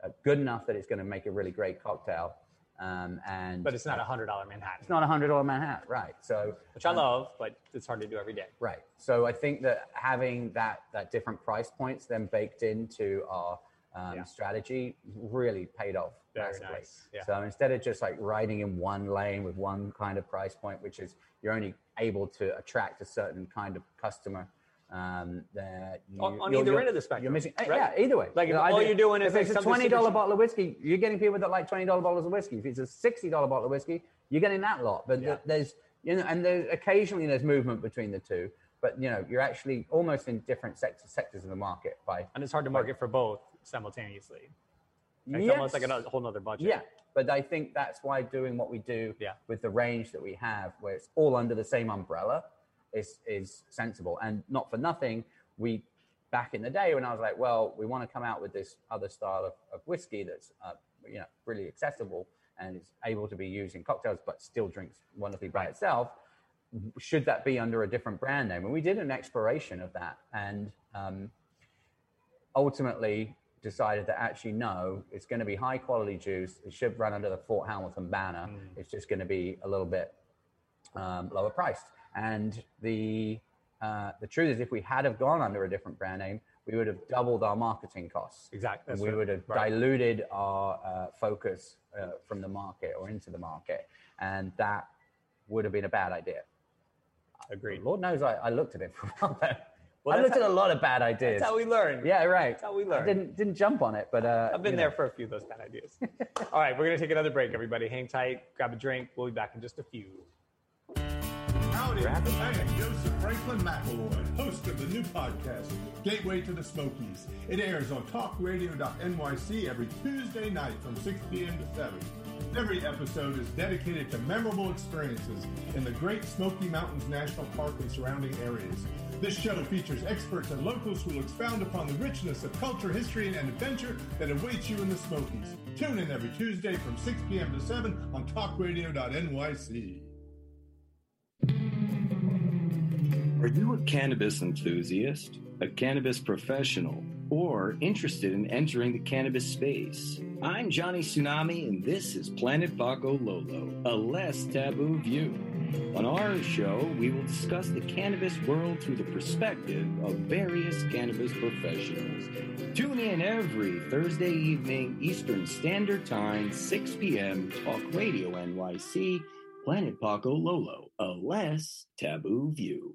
[0.03, 2.35] uh, good enough that it's going to make a really great cocktail,
[2.81, 5.89] um, and but it's not a hundred dollar Manhattan, it's not a hundred dollar Manhattan,
[5.89, 6.15] right?
[6.21, 8.47] So which I love, but it's hard to do every day.
[8.59, 8.81] Right.
[8.97, 13.59] So I think that having that that different price points then baked into our
[13.95, 14.25] um, Yeah.
[14.25, 16.13] strategy really paid off.
[16.35, 16.73] Very massively.
[16.75, 17.09] nice.
[17.13, 17.25] Yeah.
[17.25, 20.83] So instead of just like riding in one lane with one kind of price point,
[20.83, 24.49] which is you're only able to attract a certain kind of customer.
[24.91, 27.95] Um, that you, On- on either end of the spectrum, You're missing, eh, right?
[27.97, 28.29] yeah, either way.
[28.35, 30.39] Like, if You know, all you're doing is, if it's a twenty dollar bottle of
[30.39, 32.59] whiskey, you're getting people that like twenty dollar bottles of whiskey.
[32.59, 35.09] If it's a sixty dollar bottle of whiskey, you're getting that lot.
[35.09, 35.39] But Yeah.
[35.47, 38.51] there's you know, and there's occasionally there's movement between the two.
[38.83, 42.45] But you know, you're actually almost in different sectors sectors of the market by And
[42.45, 44.51] it's hard to market for both simultaneously.
[45.27, 45.51] It's Yes.
[45.51, 46.67] almost like a whole other budget.
[46.67, 46.81] Yeah,
[47.15, 49.35] but I think that's why doing what we do Yeah.
[49.47, 52.45] with the range that we have, where it's all under the same umbrella,
[52.93, 54.19] is is sensible.
[54.21, 55.25] And not for nothing,
[55.59, 55.85] we
[56.31, 58.53] back in the day when I was like, well, we want to come out with
[58.53, 60.73] this other style of, of whiskey that's uh,
[61.07, 62.27] you know really accessible
[62.59, 66.11] and is able to be used in cocktails, but still drinks wonderfully by itself.
[66.99, 68.65] Should that be under a different brand name?
[68.65, 71.31] And we did an exploration of that, and um,
[72.57, 76.61] ultimately decided that actually no, it's going to be high quality juice.
[76.67, 78.51] It should run under the Fort Hamilton banner.
[78.77, 80.13] It's just going to be a little bit
[80.95, 81.87] um, lower priced.
[82.15, 83.39] And the
[83.81, 86.77] uh, the truth is, if we had have gone under a different brand name, we
[86.77, 88.49] would have doubled our marketing costs.
[88.53, 88.93] Exactly.
[88.93, 89.17] And we right.
[89.17, 89.71] would have Right.
[89.71, 93.89] diluted our uh, focus uh, from the market or into the market,
[94.21, 94.87] and that
[95.49, 96.43] would have been a bad idea.
[97.51, 97.83] Agreed.
[97.83, 99.57] Lord knows I, I looked at it for a while.
[100.05, 101.41] But Well, I looked at a lot of bad ideas.
[101.41, 102.05] That's how we learn.
[102.05, 102.53] Yeah, right.
[102.53, 103.07] That's how we I learn.
[103.07, 104.97] didn't didn't jump on it, but uh, I've been there know.
[104.97, 105.99] for a few of those bad ideas.
[106.53, 107.89] All right, we're going to take another break, everybody.
[107.89, 109.09] Hang tight, grab a drink.
[109.17, 110.07] We'll be back in just a few.
[111.73, 112.27] Howdy, Grab.
[112.29, 115.71] I am Joseph Franklin McElroy, host of the new podcast,
[116.05, 117.27] Gateway to the Smokies.
[117.49, 121.59] It airs on talkradio.nyc every Tuesday night from 6 p.m.
[121.59, 121.95] to 7.
[122.57, 127.91] Every episode is dedicated to memorable experiences in the Great Smoky Mountains National Park and
[127.91, 128.85] surrounding areas.
[129.21, 133.29] This show features experts and locals who will expound upon the richness of culture, history,
[133.29, 135.57] and adventure that awaits you in the Smokies.
[135.77, 137.53] Tune in every Tuesday from 6 p.m.
[137.53, 140.01] to 7 on talkradio.nyc.
[143.43, 150.21] Are you a cannabis enthusiast, a cannabis professional, or interested in entering the cannabis space?
[150.43, 155.33] I'm Johnny Tsunami, and this is Planet Paco Lolo, a less taboo view.
[155.97, 161.33] On our show, we will discuss the cannabis world through the perspective of various cannabis
[161.33, 162.29] professionals.
[162.75, 169.23] Tune in every Thursday evening, Eastern Standard Time, 6 p.m., Talk Radio NYC,
[169.65, 172.95] Planet Paco Lolo, a less taboo view.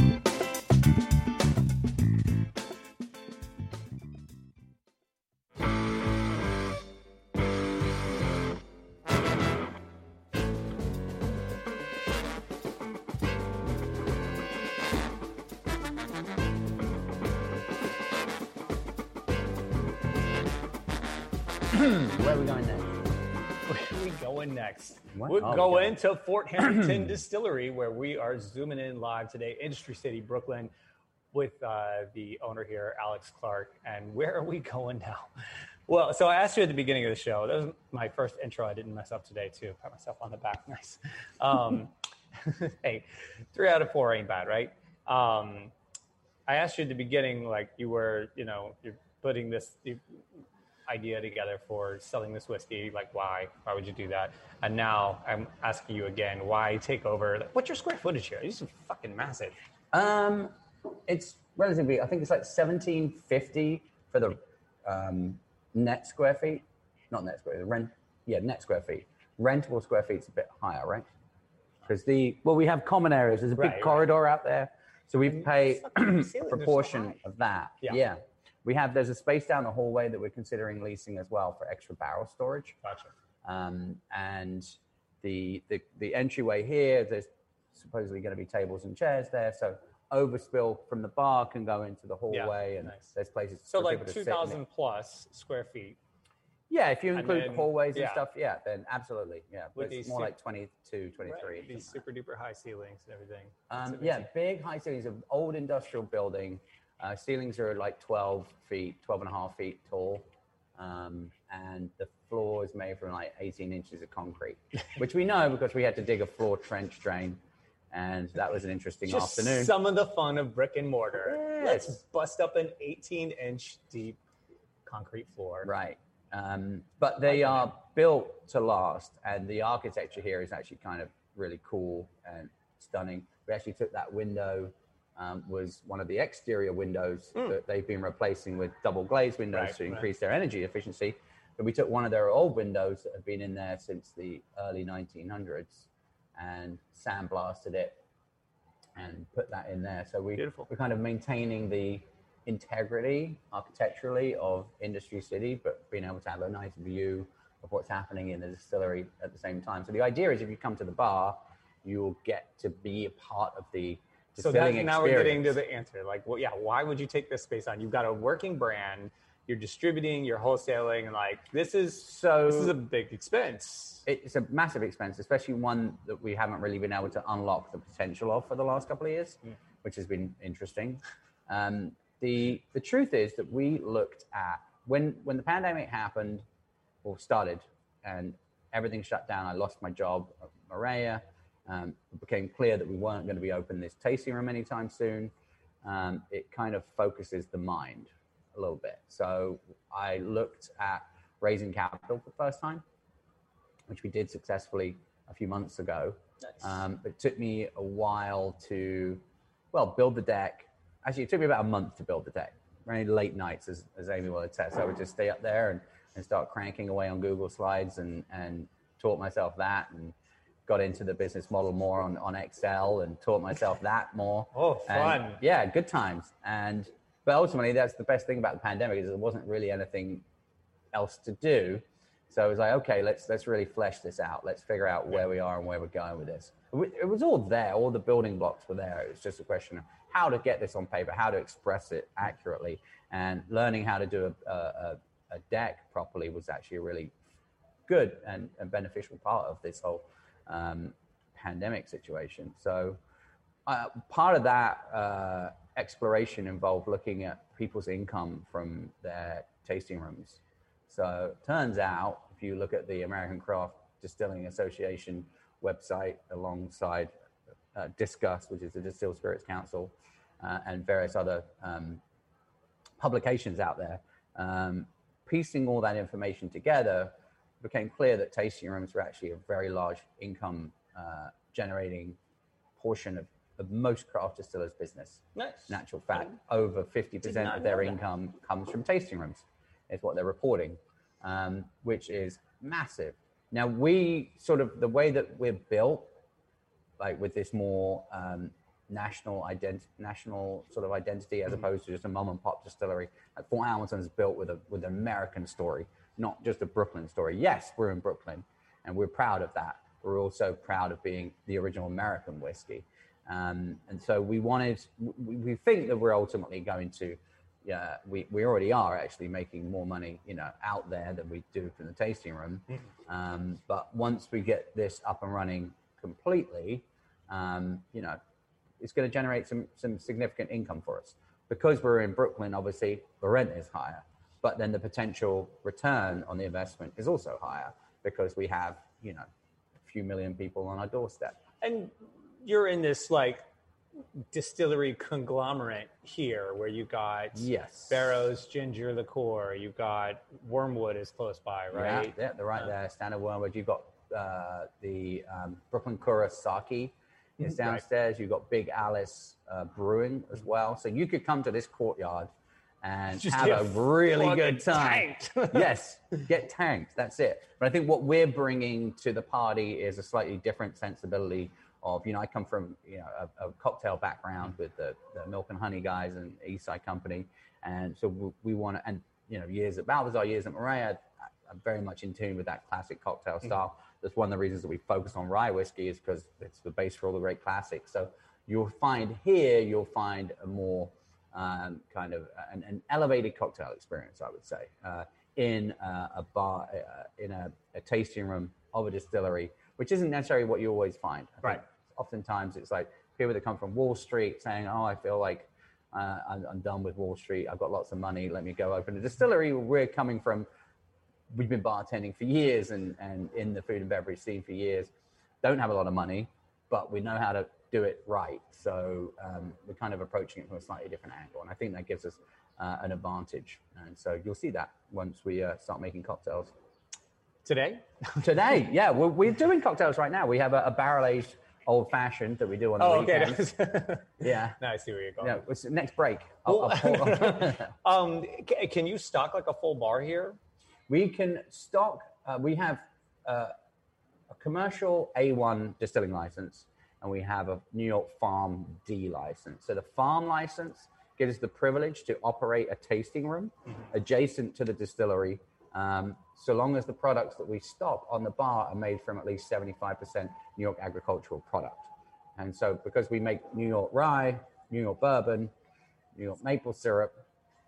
[24.81, 24.99] Next?
[25.15, 25.29] What?
[25.31, 26.01] We're Oh, going okay.
[26.01, 30.69] to Fort Hamilton Distillery, where we are zooming in live today, Industry City, Brooklyn,
[31.33, 33.75] with uh, the owner here, Alex Clark.
[33.85, 35.27] And where are we going now?
[35.87, 37.47] Well, so I asked you at the beginning of the show.
[37.47, 38.65] That was my first intro.
[38.65, 39.73] I didn't mess up today, too.
[39.81, 40.63] Pat myself on the back.
[40.67, 40.99] Nice.
[41.39, 41.87] Um,
[42.83, 43.03] hey,
[43.53, 44.71] three out of four ain't bad, right?
[45.07, 45.71] Um,
[46.47, 49.99] I asked you at the beginning, like you were, you know, you're putting this you-
[50.91, 52.91] idea together for selling this whiskey.
[52.93, 53.47] Like, why?
[53.63, 54.33] Why would you do that?
[54.63, 57.37] And now I'm asking you again, why take over?
[57.39, 58.39] Like, what's your square footage here?
[58.43, 59.53] This is fucking massive.
[59.93, 60.49] Um,
[61.07, 62.01] it's relatively.
[62.01, 64.37] I think it's like seventeen fifty for the
[64.87, 65.39] um,
[65.73, 66.61] net square feet.
[67.11, 67.57] Not net square.
[67.59, 67.89] The rent.
[68.25, 69.05] Yeah, net square feet.
[69.39, 71.03] Rentable square feet's a bit higher, right?
[71.81, 73.41] Because the well, we have common areas.
[73.41, 73.81] There's a big Right, right.
[73.81, 74.71] corridor out there,
[75.07, 77.69] so we pay fucking ceilings so proportion of that.
[77.81, 77.93] Yeah.
[77.93, 78.15] yeah.
[78.63, 78.93] We have.
[78.93, 82.27] There's a space down the hallway that we're considering leasing as well for extra barrel
[82.27, 82.75] storage.
[82.83, 83.07] Gotcha.
[83.47, 84.65] Um, and
[85.23, 87.25] the, the the entryway here, there's
[87.73, 89.75] supposedly going to be tables and chairs there, so
[90.11, 93.11] overspill from the bar can go into the hallway, and nice.
[93.15, 95.97] there's places So for like sit 2,000 plus square feet.
[96.69, 99.65] Yeah, if you include then- hallways and stuff, yeah, then absolutely, yeah.
[99.75, 101.33] With it's more like 22, 23.
[101.43, 103.47] Right, These super duper high ceilings and everything.
[103.69, 106.59] Um, yeah, big high ceilings, an old industrial building.
[107.01, 110.21] Uh, ceilings are like 12 feet, 12 and a half feet tall.
[110.79, 114.57] Um, and the floor is made from like 18 inches of concrete,
[114.97, 117.37] which we know because we had to dig a floor trench drain.
[117.93, 119.65] And that was an interesting Just afternoon.
[119.65, 121.61] some of the fun of brick and mortar.
[121.65, 124.17] Let's bust up an 18 inch deep
[124.85, 125.63] concrete floor.
[125.65, 125.97] Right.
[126.33, 131.09] Um, but they are built to last, and the architecture here is actually kind of
[131.35, 133.23] really cool and stunning.
[133.47, 134.69] We actually took that window,
[135.17, 139.61] um, was one of the exterior windows that they've been replacing with double glazed windows.
[139.61, 139.93] Right, to right.
[139.93, 141.15] increase their energy efficiency.
[141.57, 144.41] But we took one of their old windows that had been in there since the
[144.59, 145.87] early 1900s
[146.41, 147.93] and sandblasted it
[148.97, 150.05] and put that in there.
[150.11, 150.67] So we, Beautiful.
[150.69, 151.99] we're kind of maintaining the
[152.45, 157.27] integrity architecturally of Industry City, but being able to have a nice view
[157.63, 159.85] of what's happening in the distillery at the same time.
[159.85, 161.37] So the idea is if you come to the bar,
[161.83, 163.97] you'll get to be a part of the
[164.33, 166.03] So that, now we're getting to the answer.
[166.05, 167.81] Like, well, yeah, why would you take this space on?
[167.81, 169.11] You've got a working brand,
[169.47, 174.01] you're distributing, you're wholesaling, and like this is So this is a big expense.
[174.07, 177.77] it's a massive expense, especially one that we haven't really been able to unlock the
[177.77, 179.37] potential of for the last couple of years,
[179.81, 180.99] which has been interesting.
[181.49, 186.41] Um, the the truth is that we looked at when when the pandemic happened
[187.03, 187.59] or started
[188.05, 188.33] and
[188.73, 189.45] everything shut down.
[189.45, 191.21] I lost my job at Marea.
[191.71, 194.89] Um, it became clear that we weren't going to be open this tasting room anytime
[194.89, 195.31] soon.
[195.87, 198.07] Um, it kind of focuses the mind
[198.55, 198.99] a little bit.
[199.07, 199.59] So
[199.95, 201.01] I looked at
[201.39, 202.83] raising capital for the first time
[203.91, 204.95] which we did successfully
[205.29, 206.13] a few months ago.
[206.63, 209.19] Um, it took me a while to
[209.73, 210.65] well, build the deck.
[211.05, 212.53] Actually, it took me about a month to build the deck.
[212.87, 214.77] Very late nights, as, as Amy will attest.
[214.77, 215.81] I would just stay up there and,
[216.15, 218.67] and start cranking away on Google Slides and, and
[218.97, 220.13] taught myself that and
[220.67, 224.47] got into the business model more on, on Excel and taught myself that more.
[224.55, 225.31] Oh, And, fun.
[225.41, 226.33] yeah, good times.
[226.45, 226.87] And
[227.25, 230.21] but ultimately, that's the best thing about the pandemic is there wasn't really anything
[230.93, 231.79] else to do.
[232.29, 234.45] So I was like, okay, let's let's really flesh this out.
[234.45, 236.53] Let's figure out where we are and where we're going with this.
[236.73, 237.73] It it was all there.
[237.73, 239.01] All the building blocks were there.
[239.05, 239.83] It was just a question of
[240.13, 242.79] how to get this on paper, how to express it accurately,
[243.11, 244.97] and learning how to do a, a, a,
[245.35, 247.11] a deck properly was actually a really
[247.87, 250.01] good and, and beneficial part of this whole
[250.47, 250.93] um,
[251.35, 252.51] pandemic situation.
[252.57, 252.95] So
[253.67, 260.41] uh, part of that uh, exploration involved looking at people's income from their tasting rooms.
[260.87, 265.25] So turns out, if you look at the American Craft Distilling Association
[265.63, 267.09] website alongside
[267.75, 269.91] uh, DISCUS, which is the Distilled Spirits Council,
[270.43, 272.01] uh, and various other um,
[272.97, 273.99] publications out there,
[274.35, 274.85] um,
[275.27, 277.11] piecing all that information together,
[277.61, 282.15] became clear that tasting rooms were actually a very large income uh, generating
[282.81, 283.25] portion of,
[283.59, 285.21] of most craft distillers' business.
[285.35, 285.69] Nice.
[285.69, 289.45] Natural fact, over 50% of their income comes from tasting rooms,
[289.89, 290.75] is what they're reporting,
[291.23, 293.13] um, which is massive.
[293.51, 296.03] Now, we sort of, the way that we're built,
[296.99, 298.51] like with this more um,
[298.91, 303.07] national ident- national sort of identity as opposed to just a mom and pop distillery.
[303.35, 305.85] Like Fort Hamilton's built with a with an American story,
[306.21, 307.35] not just a Brooklyn story.
[307.37, 308.43] Yes, we're in Brooklyn,
[308.85, 309.77] and we're proud of that.
[310.03, 312.83] We're also proud of being the original American whiskey,
[313.29, 314.79] um, and so we wanted.
[314.99, 317.17] We, we think that we're ultimately going to.
[317.63, 321.43] Yeah, we, we already are actually making more money, you know, out there than we
[321.53, 322.59] do from the tasting room.
[323.07, 326.81] Um, but once we get this up and running completely,
[327.29, 328.15] um, you know,
[328.79, 331.15] it's going to generate some some significant income for us
[331.49, 332.55] because we're in Brooklyn.
[332.55, 334.03] Obviously, the rent is higher,
[334.41, 337.73] but then the potential return on the investment is also higher
[338.03, 341.35] because we have you know a few million people on our doorstep.
[341.61, 341.89] And
[342.43, 343.39] you're in this like
[344.31, 347.87] distillery conglomerate here where you got Yes.
[347.89, 352.13] Barrows Ginger Liqueur, You've got Wormwood is close by, right?
[352.17, 352.89] Yeah, yeah they're right there.
[352.89, 353.55] Standard Wormwood.
[353.55, 353.81] You've got
[354.15, 356.91] uh, the um, Brooklyn Kura sake is
[357.39, 357.41] Mhm.
[357.41, 357.57] Right.
[357.57, 358.19] downstairs.
[358.19, 360.75] You've got Big Alice uh, Brewing as well.
[360.77, 362.27] So you could come to this courtyard
[362.83, 365.15] and Just have a really good time.
[365.53, 366.95] yes, get tanked.
[366.95, 367.43] That's it.
[367.59, 371.51] But I think what we're bringing to the party is a slightly different sensibility
[371.83, 375.29] of, you know, I come from, you know, a, a cocktail background with the, the
[375.29, 377.25] Milk and Honey guys and Eastside Company.
[377.63, 380.97] And so we, we want to, and, you know, years at Balthazar, years at I,
[381.51, 383.77] I'm very much in tune with that classic cocktail style.
[384.01, 386.71] That's one of the reasons that we focus on rye whiskey is because it's the
[386.71, 387.91] base for all the great classics.
[387.91, 388.07] So
[388.47, 390.89] you'll find here, you'll find a more
[391.33, 395.05] um, kind of an, an elevated cocktail experience, I would say, uh,
[395.37, 400.09] in uh, a bar, uh, in a, a tasting room of a distillery, which isn't
[400.09, 401.27] necessarily what you always find.
[401.37, 401.61] I Right.
[401.97, 405.47] Oftentimes, it's like people that come from Wall Street saying, "Oh, I feel like
[405.93, 407.47] uh, I'm, I'm done with Wall Street.
[407.47, 408.27] I've got lots of money.
[408.27, 410.47] Let me go open a distillery." We're coming from
[411.35, 414.87] we've been bartending for years and, and in the food and beverage scene for years.
[415.43, 416.27] Don't have a lot of money,
[416.69, 418.41] but we know how to do it right.
[418.51, 421.41] So um, we're kind of approaching it from a slightly different angle.
[421.41, 422.17] And I think that gives us
[422.59, 423.59] uh, an advantage.
[423.85, 426.51] And so you'll see that once we uh, start making cocktails.
[427.45, 427.79] Today?
[428.23, 430.27] Today, yeah, we're, we're doing cocktails right now.
[430.27, 431.35] We have a, a barrel aged
[431.67, 433.19] old fashioned that we do on the Oh, okay.
[433.19, 433.55] weekends.
[434.19, 434.51] yeah.
[434.61, 435.27] now I see where you're going.
[435.27, 436.19] Yeah, next break.
[436.45, 437.55] I'll- I'll
[437.85, 440.35] um, ca- can you stock like a full bar here?
[440.89, 441.99] We can stock.
[442.25, 442.79] Uh, we have
[443.27, 443.47] uh,
[444.29, 446.65] a commercial A1 distilling license,
[447.01, 449.65] and we have a New York Farm D license.
[449.65, 450.87] So the farm license
[451.17, 453.51] gives us the privilege to operate a tasting room
[453.93, 455.39] adjacent to the distillery,
[455.73, 459.17] um, so long as the products that we stock on the bar are made from
[459.17, 461.75] at least 75% New York agricultural product.
[462.37, 464.37] And so, because we make New York rye,
[464.71, 465.49] New York bourbon,
[466.17, 467.13] New York maple syrup,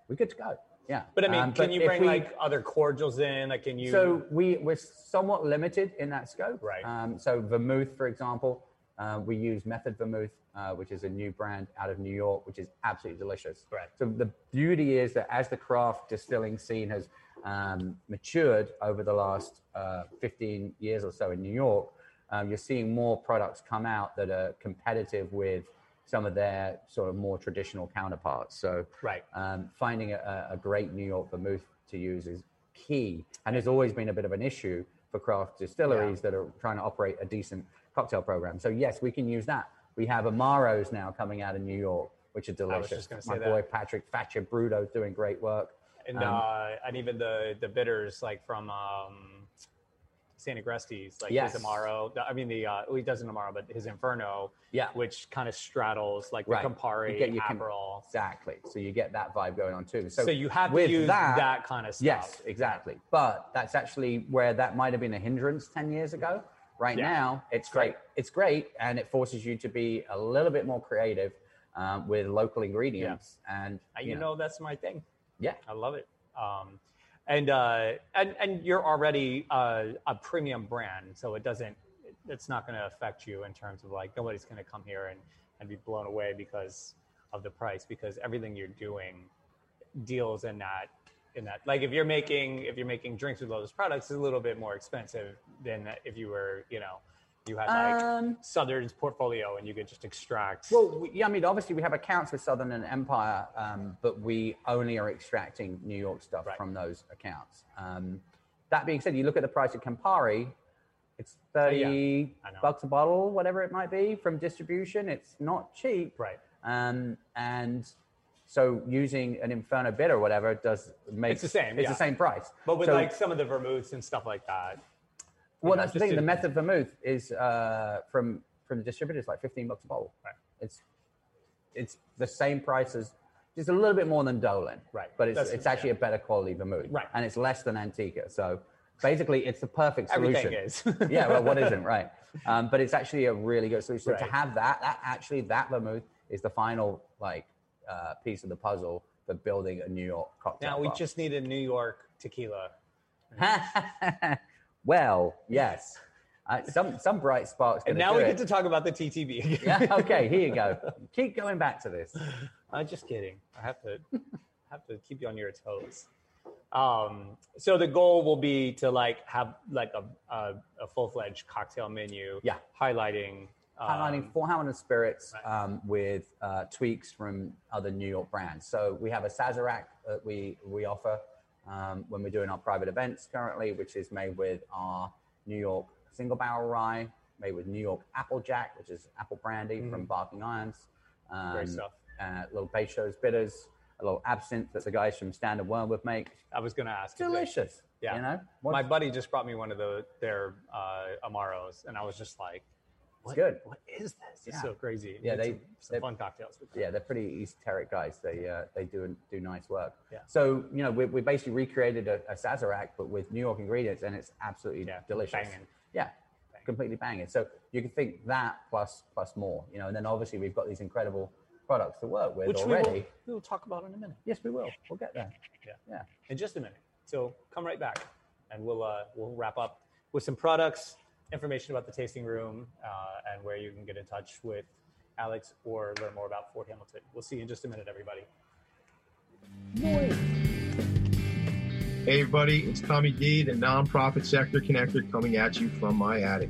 [0.08, 0.58] we're good to go.
[0.90, 1.04] Yeah.
[1.16, 3.50] But I mean, Um, can you bring we- like other cordials in?
[3.50, 3.92] Like, can you?
[3.92, 6.62] so we we're somewhat limited in that scope.
[6.62, 6.84] Right.
[6.84, 8.64] Um, so vermouth, for example,
[8.98, 12.46] uh, we use Method Vermouth, uh, which is a new brand out of New York,
[12.46, 13.66] which is absolutely delicious.
[13.72, 13.90] Right.
[13.98, 17.10] So the beauty is that as the craft distilling scene has
[17.44, 21.88] um, matured over the last uh, 15 years or so in New York,
[22.32, 25.64] um, you're seeing more products come out that are competitive with
[26.06, 28.56] some of their sort of more traditional counterparts.
[28.56, 29.24] So Right.
[29.34, 33.94] um, finding a, a great New York vermouth to use is key, and has always
[33.94, 37.26] been a bit of an issue for craft distilleries that are trying to operate a
[37.26, 37.64] decent
[37.94, 38.60] cocktail program.
[38.60, 42.10] So yes, we can use that, We have Amaros now coming out of New York,
[42.34, 43.08] which are delicious.
[43.12, 43.72] My say boy that.
[43.72, 45.70] Patrick Thatcher Bruto is doing great work.
[46.08, 49.48] and Um, uh, and even the the bitters like from um,
[50.36, 51.54] Saint Agrestis, like Yes.
[51.54, 52.12] his Amaro.
[52.28, 54.90] I mean the uh, well, he doesn't Amaro, but his Inferno, Yeah.
[54.94, 56.64] which kind of straddles like Right.
[56.64, 58.04] the Campari, You get your Aperol.
[58.04, 58.56] Exactly.
[58.70, 60.10] So you get that vibe going on too.
[60.10, 62.06] So, So, you have to use that, that, kind of stuff.
[62.06, 63.00] Yes, exactly.
[63.12, 66.44] But that's actually where that might have been a hindrance 10 years ago.
[66.80, 67.12] Right Yeah.
[67.14, 67.96] now, it's great.
[68.16, 68.72] It's great.
[68.80, 71.34] And it forces you to be a little bit more creative
[71.76, 73.38] um, with local ingredients.
[73.48, 75.04] And, Uh, you know that's my thing.
[75.40, 75.56] Yeah.
[75.68, 76.08] I love it.
[76.40, 76.80] Um,
[77.28, 81.78] and uh, and and you're already uh, a premium brand, so it doesn't.
[82.28, 85.08] It's not going to affect you in terms of like nobody's going to come here
[85.08, 85.20] and
[85.60, 86.96] and be blown away because
[87.32, 89.30] of the price because everything you're doing
[90.04, 90.88] deals in that
[91.36, 94.22] in that like if you're making if you're making drinks with those products it's a
[94.22, 96.98] little bit more expensive than if you were you know
[97.48, 101.30] you had like Um, Southern's portfolio and you could just extract Well, we, yeah, I
[101.30, 105.78] mean, obviously we have accounts with Southern and Empire, um, but we only are extracting
[105.84, 106.56] New York stuff Right.
[106.56, 107.66] from those accounts.
[107.78, 108.22] Um,
[108.70, 110.48] that being said, you look at the price of Campari,
[111.18, 111.88] it's Oh, yeah.
[111.90, 112.60] 30 I know.
[112.62, 115.10] bucks a bottle, whatever it might be from distribution.
[115.10, 116.18] It's not cheap.
[116.18, 117.92] right Um, and
[118.54, 121.90] so using an Inferno bitter or whatever does make It's the same, It's yeah.
[121.90, 122.52] the same price.
[122.68, 124.78] but with So- like some of the vermouths and stuff like that
[125.62, 126.16] well, know, that's the thing.
[126.16, 130.12] The method vermouth is uh, from from the distributor is like fifteen bucks a bottle.
[130.26, 130.34] Right.
[130.60, 130.84] It's
[131.74, 133.16] it's the same price as
[133.56, 134.80] just a little bit more than Dolin.
[134.92, 135.10] Right.
[135.18, 136.88] But it's That's- it's actually a better quality vermouth.
[136.92, 137.08] Right.
[137.14, 138.30] And it's less than Antica.
[138.30, 138.60] So
[139.02, 140.36] basically, it's the perfect solution.
[140.54, 141.30] everything is yeah.
[141.30, 142.12] Well, what isn't right?
[142.46, 144.04] Um, but it's actually a really good solution.
[144.18, 147.46] So to have that, that actually that vermouth is the final like
[147.90, 150.70] uh, piece of the puzzle for building a New York cocktail.
[150.72, 150.96] now we bar.
[150.96, 152.70] just need a new york tequila
[154.86, 155.98] well, yes.
[156.50, 157.84] Uh, some some bright sparks.
[157.88, 158.28] and now we it.
[158.28, 159.88] get to talk about the ttb yeah.
[160.00, 160.28] Okay.
[160.28, 160.78] Here you go.
[161.16, 162.16] Keep going back to this.
[162.74, 163.98] i'm just kidding i have to
[164.70, 166.06] have to keep you on your toes
[166.74, 170.04] um, so the goal will be to like have like a,
[170.36, 172.56] a, a full-fledged cocktail menu Yeah.
[172.80, 173.48] highlighting
[173.82, 178.66] Highlighting Fort Hamilton spirits um, with uh, tweaks from other New York brands.
[178.66, 181.20] So we have a Sazerac that we we offer
[181.68, 185.12] um, when we're doing our private events currently, which is made with our
[185.46, 187.08] New York single barrel rye,
[187.42, 190.76] made with New York Applejack, which is apple brandy from Barking Irons.
[191.32, 191.52] Um, Mm-hmm.
[191.56, 191.92] Great stuff.
[192.22, 193.68] Uh, little Peychaud's bitters,
[194.00, 196.28] a little absinthe that the guys from Standard Wormwood make.
[196.56, 197.82] i was going to ask Delicious.
[198.02, 198.16] Yeah.
[198.18, 202.04] You know, my buddy just brought me one of the their uh, amaros and i
[202.04, 202.62] was just like
[203.24, 203.60] what, good.
[203.64, 204.16] what is this
[204.46, 204.62] it's Yeah.
[204.62, 208.20] so crazy Yeah, they- some, fun cocktails with yeah, they're pretty esoteric guys.
[208.24, 209.94] They uh, they do do nice work.
[210.12, 210.20] Yeah.
[210.28, 214.04] So you know, we, we basically recreated a, a Sazerac, but with New York ingredients,
[214.04, 215.34] and it's absolutely Yeah, delicious.
[215.34, 215.68] banging.
[215.94, 216.10] Yeah,
[216.66, 217.28] completely banging.
[217.28, 219.64] So you can think that plus plus more.
[219.72, 221.32] You know, and then obviously we've got these incredible
[221.68, 222.90] products to work with which already.
[222.90, 224.70] we will, we will talk about in a minute Yes, we will.
[224.90, 225.32] We'll get there.
[225.66, 225.74] Yeah.
[225.90, 226.02] Yeah.
[226.30, 226.78] in just a minute.
[227.06, 228.06] So come right back,
[228.52, 229.82] and we'll uh, we'll wrap up
[230.14, 230.98] with some products,
[231.34, 234.66] information about the tasting room, uh, and where you can get in touch with
[235.18, 237.02] Alex or learn more about Fort Hamilton.
[237.14, 238.22] We'll see you in just a minute, everybody.
[242.06, 246.50] Hey everybody, it's Tommy D, the nonprofit sector connector coming at you from my attic.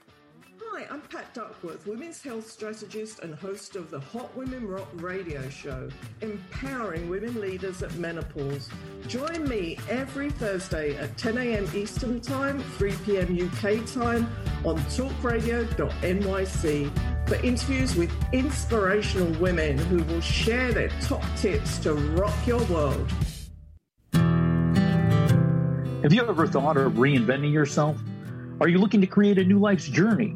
[0.69, 5.49] Hi, I'm Pat Duckworth, women's health strategist and host of the Hot Women Rock radio
[5.49, 5.89] show,
[6.21, 8.69] empowering women leaders at menopause.
[9.07, 11.67] Join me every Thursday at 10 a.m.
[11.73, 13.33] Eastern Time, 3 p.m.
[13.33, 14.29] UK time
[14.63, 22.35] on talkradio.nyc for interviews with inspirational women who will share their top tips to rock
[22.45, 23.11] your world.
[26.03, 27.97] Have you ever thought of reinventing yourself?
[28.59, 30.35] Are you looking to create a new life's journey?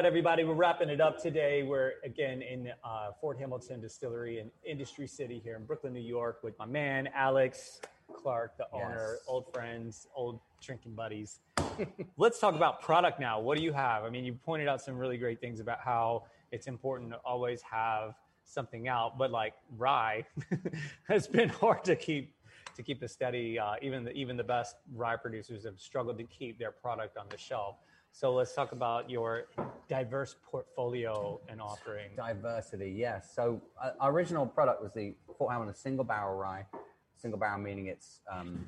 [0.00, 1.62] Right, everybody, we're wrapping it up today.
[1.62, 6.38] We're again in uh, Fort Hamilton Distillery in Industry City here in Brooklyn, New York,
[6.42, 11.40] with my man Alex Clark, the owner, old friends, old drinking buddies.
[12.16, 13.40] Let's talk about product now.
[13.40, 14.04] What do you have?
[14.04, 17.60] I mean, you pointed out some really great things about how it's important to always
[17.60, 18.14] have
[18.46, 20.24] something out, but like rye
[21.08, 22.34] has been hard to keep
[22.74, 23.58] to keep a steady.
[23.58, 27.26] Uh, even the even the best rye producers have struggled to keep their product on
[27.28, 27.76] the shelf.
[28.12, 29.46] So let's talk about your
[29.88, 32.10] diverse portfolio and offering.
[32.16, 33.30] Diversity, yes.
[33.34, 36.66] So uh, our original product was the Fort Hamilton single barrel rye.
[37.16, 38.66] Single barrel meaning it's um,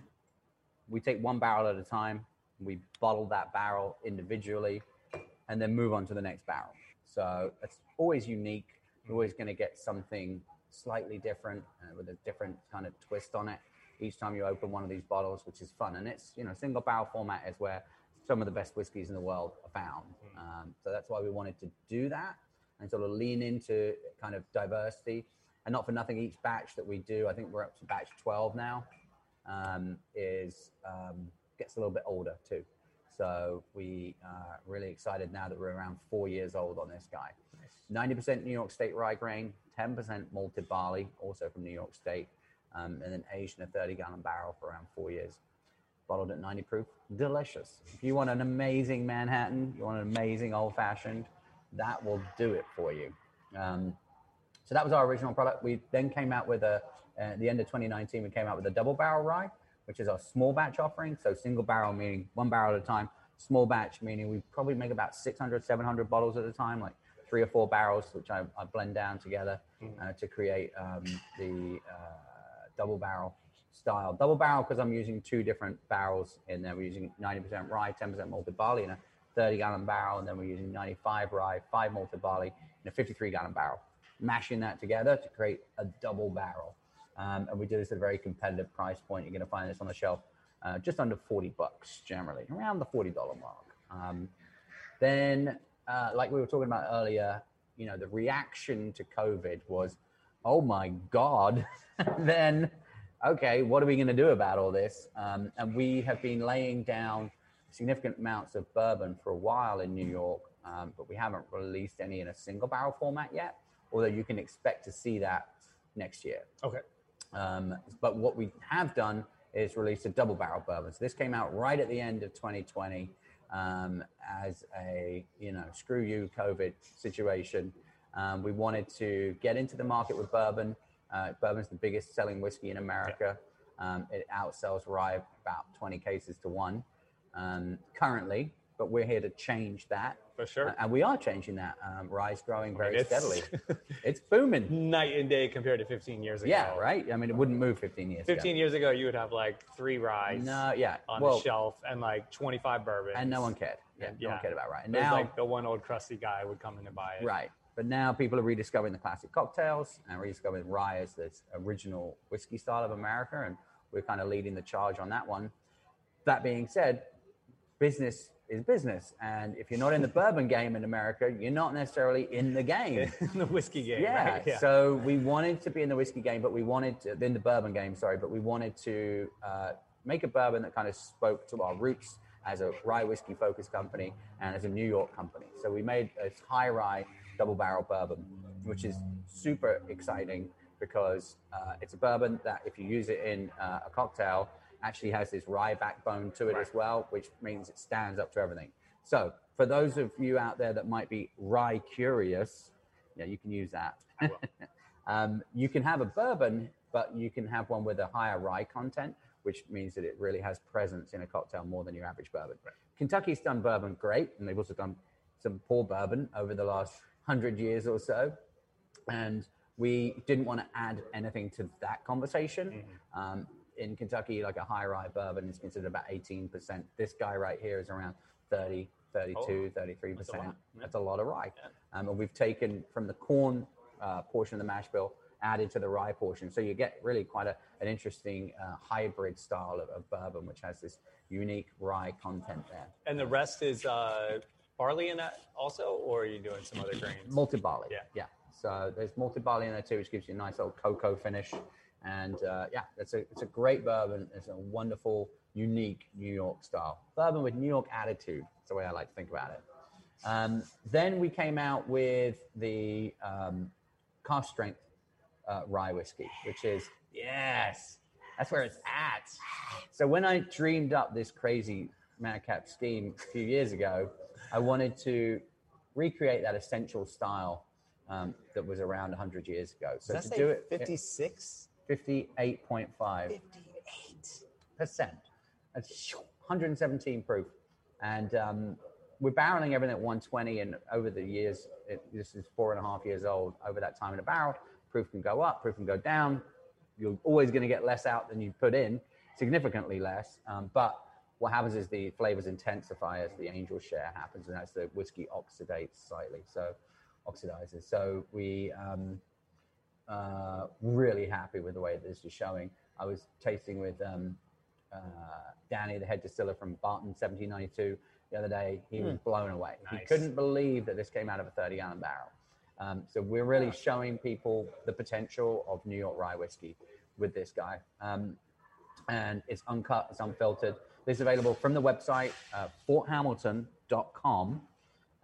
[0.89, 2.25] we take one barrel at a time.
[2.61, 4.83] We bottle that barrel individually,
[5.49, 6.73] and then move on to the next barrel.
[7.05, 8.67] So it's always unique.
[9.05, 10.41] You're always going to get something
[10.71, 13.59] slightly different uh, with a different kind of twist on it
[14.01, 15.97] each time you open one of these bottles, which is fun.
[15.97, 17.83] And it's you know single barrel format is where
[18.27, 20.15] some of the best whiskeys in the world are found.
[20.39, 22.37] Um, so that's why we wanted to do that
[22.81, 25.25] and sort of lean into kind of diversity.
[25.65, 28.09] And not for nothing, each batch that we do, I think we're up to batch
[28.23, 28.85] 12 now,
[29.49, 32.65] um, is um, gets a little bit older too.
[33.17, 37.31] So we are really excited now that we're around four years old on this guy.
[37.93, 42.29] 90% New York State rye grain, 10% malted barley, also from New York State,
[42.75, 45.35] um, and then aged in a 30 gallon barrel for around four years.
[46.13, 46.87] Bottled at 90 proof,
[47.17, 47.81] delicious.
[47.87, 51.25] If you want an amazing Manhattan, you want an amazing old fashioned,
[51.73, 53.15] that will do it for you.
[53.57, 53.97] Um,
[54.67, 55.65] so that was our original product.
[55.65, 56.83] We then came out with a,
[57.19, 59.51] uh, at the end of 2019, we came out with a double barrel rye,
[59.87, 61.17] which is our small batch offering.
[61.23, 63.09] So single barrel meaning one barrel at a time,
[63.39, 66.93] small batch meaning we probably make about 600, 700 bottles at a time, like
[67.27, 71.05] three or four barrels, which I, I blend down together uh, to create um,
[71.39, 73.35] the uh, double barrel
[73.73, 74.13] style.
[74.19, 76.77] Double barrel because I'm using two different barrels in there.
[76.77, 78.99] We're using 90% rye, 10% malted barley in a
[79.35, 82.53] 30 gallon barrel, and then we're using 95 rye, 5 malted barley
[82.85, 83.81] in a 53 gallon barrel.
[84.21, 86.75] Mashing that together to create a double barrel.
[87.17, 89.25] Um, and we do this at a very competitive price point.
[89.25, 90.21] You're going to find this on the shelf
[90.65, 93.67] uh, just under 40 bucks generally, around the $40 mark.
[93.91, 94.29] Um,
[95.01, 95.59] then,
[95.89, 97.43] uh, like we were talking about earlier,
[97.77, 99.97] you know, the reaction to COVID was,
[100.45, 101.67] oh my God,
[102.19, 102.71] then,
[103.25, 105.09] okay, what are we going to do about all this?
[105.17, 107.31] Um, and we have been laying down
[107.71, 112.01] significant amounts of bourbon for a while in New York, um, but we haven't released
[112.01, 113.57] any in a single barrel format yet,
[113.93, 115.47] although you can expect to see that
[115.97, 116.41] next year.
[116.65, 116.81] Okay.
[117.33, 120.93] Um, but what we have done is released a double barrel bourbon.
[120.93, 123.11] So this came out right at the end of 2020
[123.53, 124.03] um,
[124.45, 127.73] as a you know screw you COVID situation.
[128.15, 130.77] Um, we wanted to get into the market with bourbon.
[131.13, 133.39] Uh, bourbon's the biggest selling whiskey in America.
[133.79, 136.85] Um, it outsells rye about 20 cases to one
[137.35, 140.17] um, currently, but we're here to change that.
[140.37, 140.71] For sure.
[140.71, 141.75] Uh, and we are changing that.
[141.87, 143.43] Um, rye's growing very it's- steadily.
[144.05, 144.91] it's booming.
[144.91, 146.49] Night and day compared to 15 years ago.
[146.51, 147.05] Yeah, right.
[147.13, 148.57] I mean, it wouldn't move 15 years 15 ago.
[148.59, 150.97] years ago, you would have like three ryes No, yeah.
[151.09, 153.15] on well, the shelf and like 25 bourbons.
[153.19, 153.77] and no one cared.
[154.01, 154.83] Yeah, And- no one cared about rye.
[154.85, 157.25] And now, like the one old crusty guy would come in and buy it.
[157.25, 157.51] right.
[157.75, 162.59] But now people are rediscovering the classic cocktails and rediscovering rye as this original whiskey
[162.59, 163.57] style of America, and
[163.93, 165.51] we're kind of leading the charge on that one.
[166.27, 167.03] That being said,
[167.79, 171.73] business is business, and if you're not in the bourbon game in America, you're not
[171.73, 173.11] necessarily in the game.
[173.35, 174.03] the whiskey game.
[174.03, 174.33] Yeah.
[174.33, 174.43] right?
[174.47, 174.59] yeah.
[174.59, 177.39] So we wanted to be in the whiskey game, but we wanted to, in the
[177.39, 179.73] bourbon game, sorry, but we wanted to uh,
[180.05, 183.73] make a bourbon that kind of spoke to our roots as a rye whiskey focused
[183.73, 185.47] company and as a New York company.
[185.63, 187.05] So we made a high rye
[187.39, 188.25] double barrel bourbon,
[188.65, 190.49] which is super exciting
[190.81, 194.49] because uh, it's a bourbon that if you use it in uh, a cocktail,
[194.83, 198.41] actually has this rye backbone to it as well, which means it stands up to
[198.41, 198.69] everything.
[199.05, 202.73] So for those of you out there that might be rye curious,
[203.17, 203.99] yeah, you can use that.
[205.07, 208.65] um, you can have a bourbon, but you can have one with a higher rye
[208.65, 209.15] content,
[209.45, 212.57] which means that it really has presence in a cocktail more than your average bourbon.
[212.99, 214.97] Kentucky's done bourbon great, and they've also done
[215.39, 218.33] some poor bourbon over the last hundred years or so.
[219.09, 219.47] And
[219.77, 222.85] we didn't want to add anything to that conversation.
[223.15, 223.47] Um,
[223.79, 226.83] in Kentucky, like a high rye bourbon is considered about 18%.
[226.99, 228.15] This guy right here is around
[228.51, 230.17] 30, 32, 33%.
[230.17, 231.53] That's a lot, That's a lot of rye.
[231.93, 233.67] Um, and we've taken from the corn
[234.01, 236.51] uh, portion of the mash bill, added to the rye portion.
[236.51, 240.61] So you get really quite a, an interesting uh, hybrid style of, of bourbon, which
[240.61, 240.99] has this
[241.31, 242.89] unique rye content there.
[243.07, 244.41] And the rest is uh,
[244.83, 247.17] barley in that also, or are you doing some other grains?
[247.29, 247.89] Malted barley.
[247.91, 247.99] Yeah.
[248.15, 248.25] Yeah.
[248.51, 251.53] So there's malted barley in there too, which gives you a nice little cocoa finish.
[252.05, 254.29] And uh, yeah, it's a it's a great bourbon.
[254.35, 258.43] It's a wonderful, unique New York style bourbon with New York attitude.
[258.57, 259.63] That's the way I like to think about it.
[260.25, 263.71] Um, then we came out with the um,
[264.27, 264.81] cask strength
[265.49, 266.83] uh, rye whiskey, which is
[267.15, 267.99] yes,
[268.37, 269.29] that's where it's at.
[269.93, 274.11] So when I dreamed up this crazy madcap scheme a few years ago,
[274.53, 275.41] I wanted to
[275.95, 277.65] recreate that essential style
[278.09, 279.97] um, that was around 100 years ago.
[279.99, 281.69] So to do it, 56?
[281.91, 283.43] 58.5 58
[284.79, 285.11] percent.
[285.75, 286.15] That's
[286.47, 287.47] 117 proof,
[288.03, 288.77] and um,
[289.21, 290.61] we're barreling everything at 120.
[290.61, 293.55] And over the years, it, this is four and a half years old.
[293.67, 294.55] Over that time in a barrel,
[294.91, 296.41] proof can go up, proof can go down.
[296.99, 299.01] You're always going to get less out than you put in,
[299.37, 300.39] significantly less.
[300.47, 300.99] Um, but
[301.43, 305.27] what happens is the flavors intensify as the angel share happens, and as the whiskey
[305.35, 306.69] oxidates slightly, so
[307.27, 307.83] oxidizes.
[307.83, 309.21] So we um,
[310.09, 312.71] uh, really happy with the way this is showing.
[312.97, 314.37] I was tasting with um,
[314.93, 314.99] uh,
[315.69, 317.99] Danny, the head distiller from Barton 1792,
[318.31, 318.81] the other day.
[318.89, 319.25] He was Mm.
[319.25, 319.75] blown away.
[319.91, 322.31] He couldn't believe that this came out of a 30 gallon barrel.
[322.79, 326.77] Um, so we're really showing people the potential of New York rye whiskey
[327.19, 327.81] with this guy.
[328.01, 328.37] Um,
[329.09, 330.77] and it's uncut, it's unfiltered.
[331.05, 334.63] This is available from the website, uh, forthamilton.com.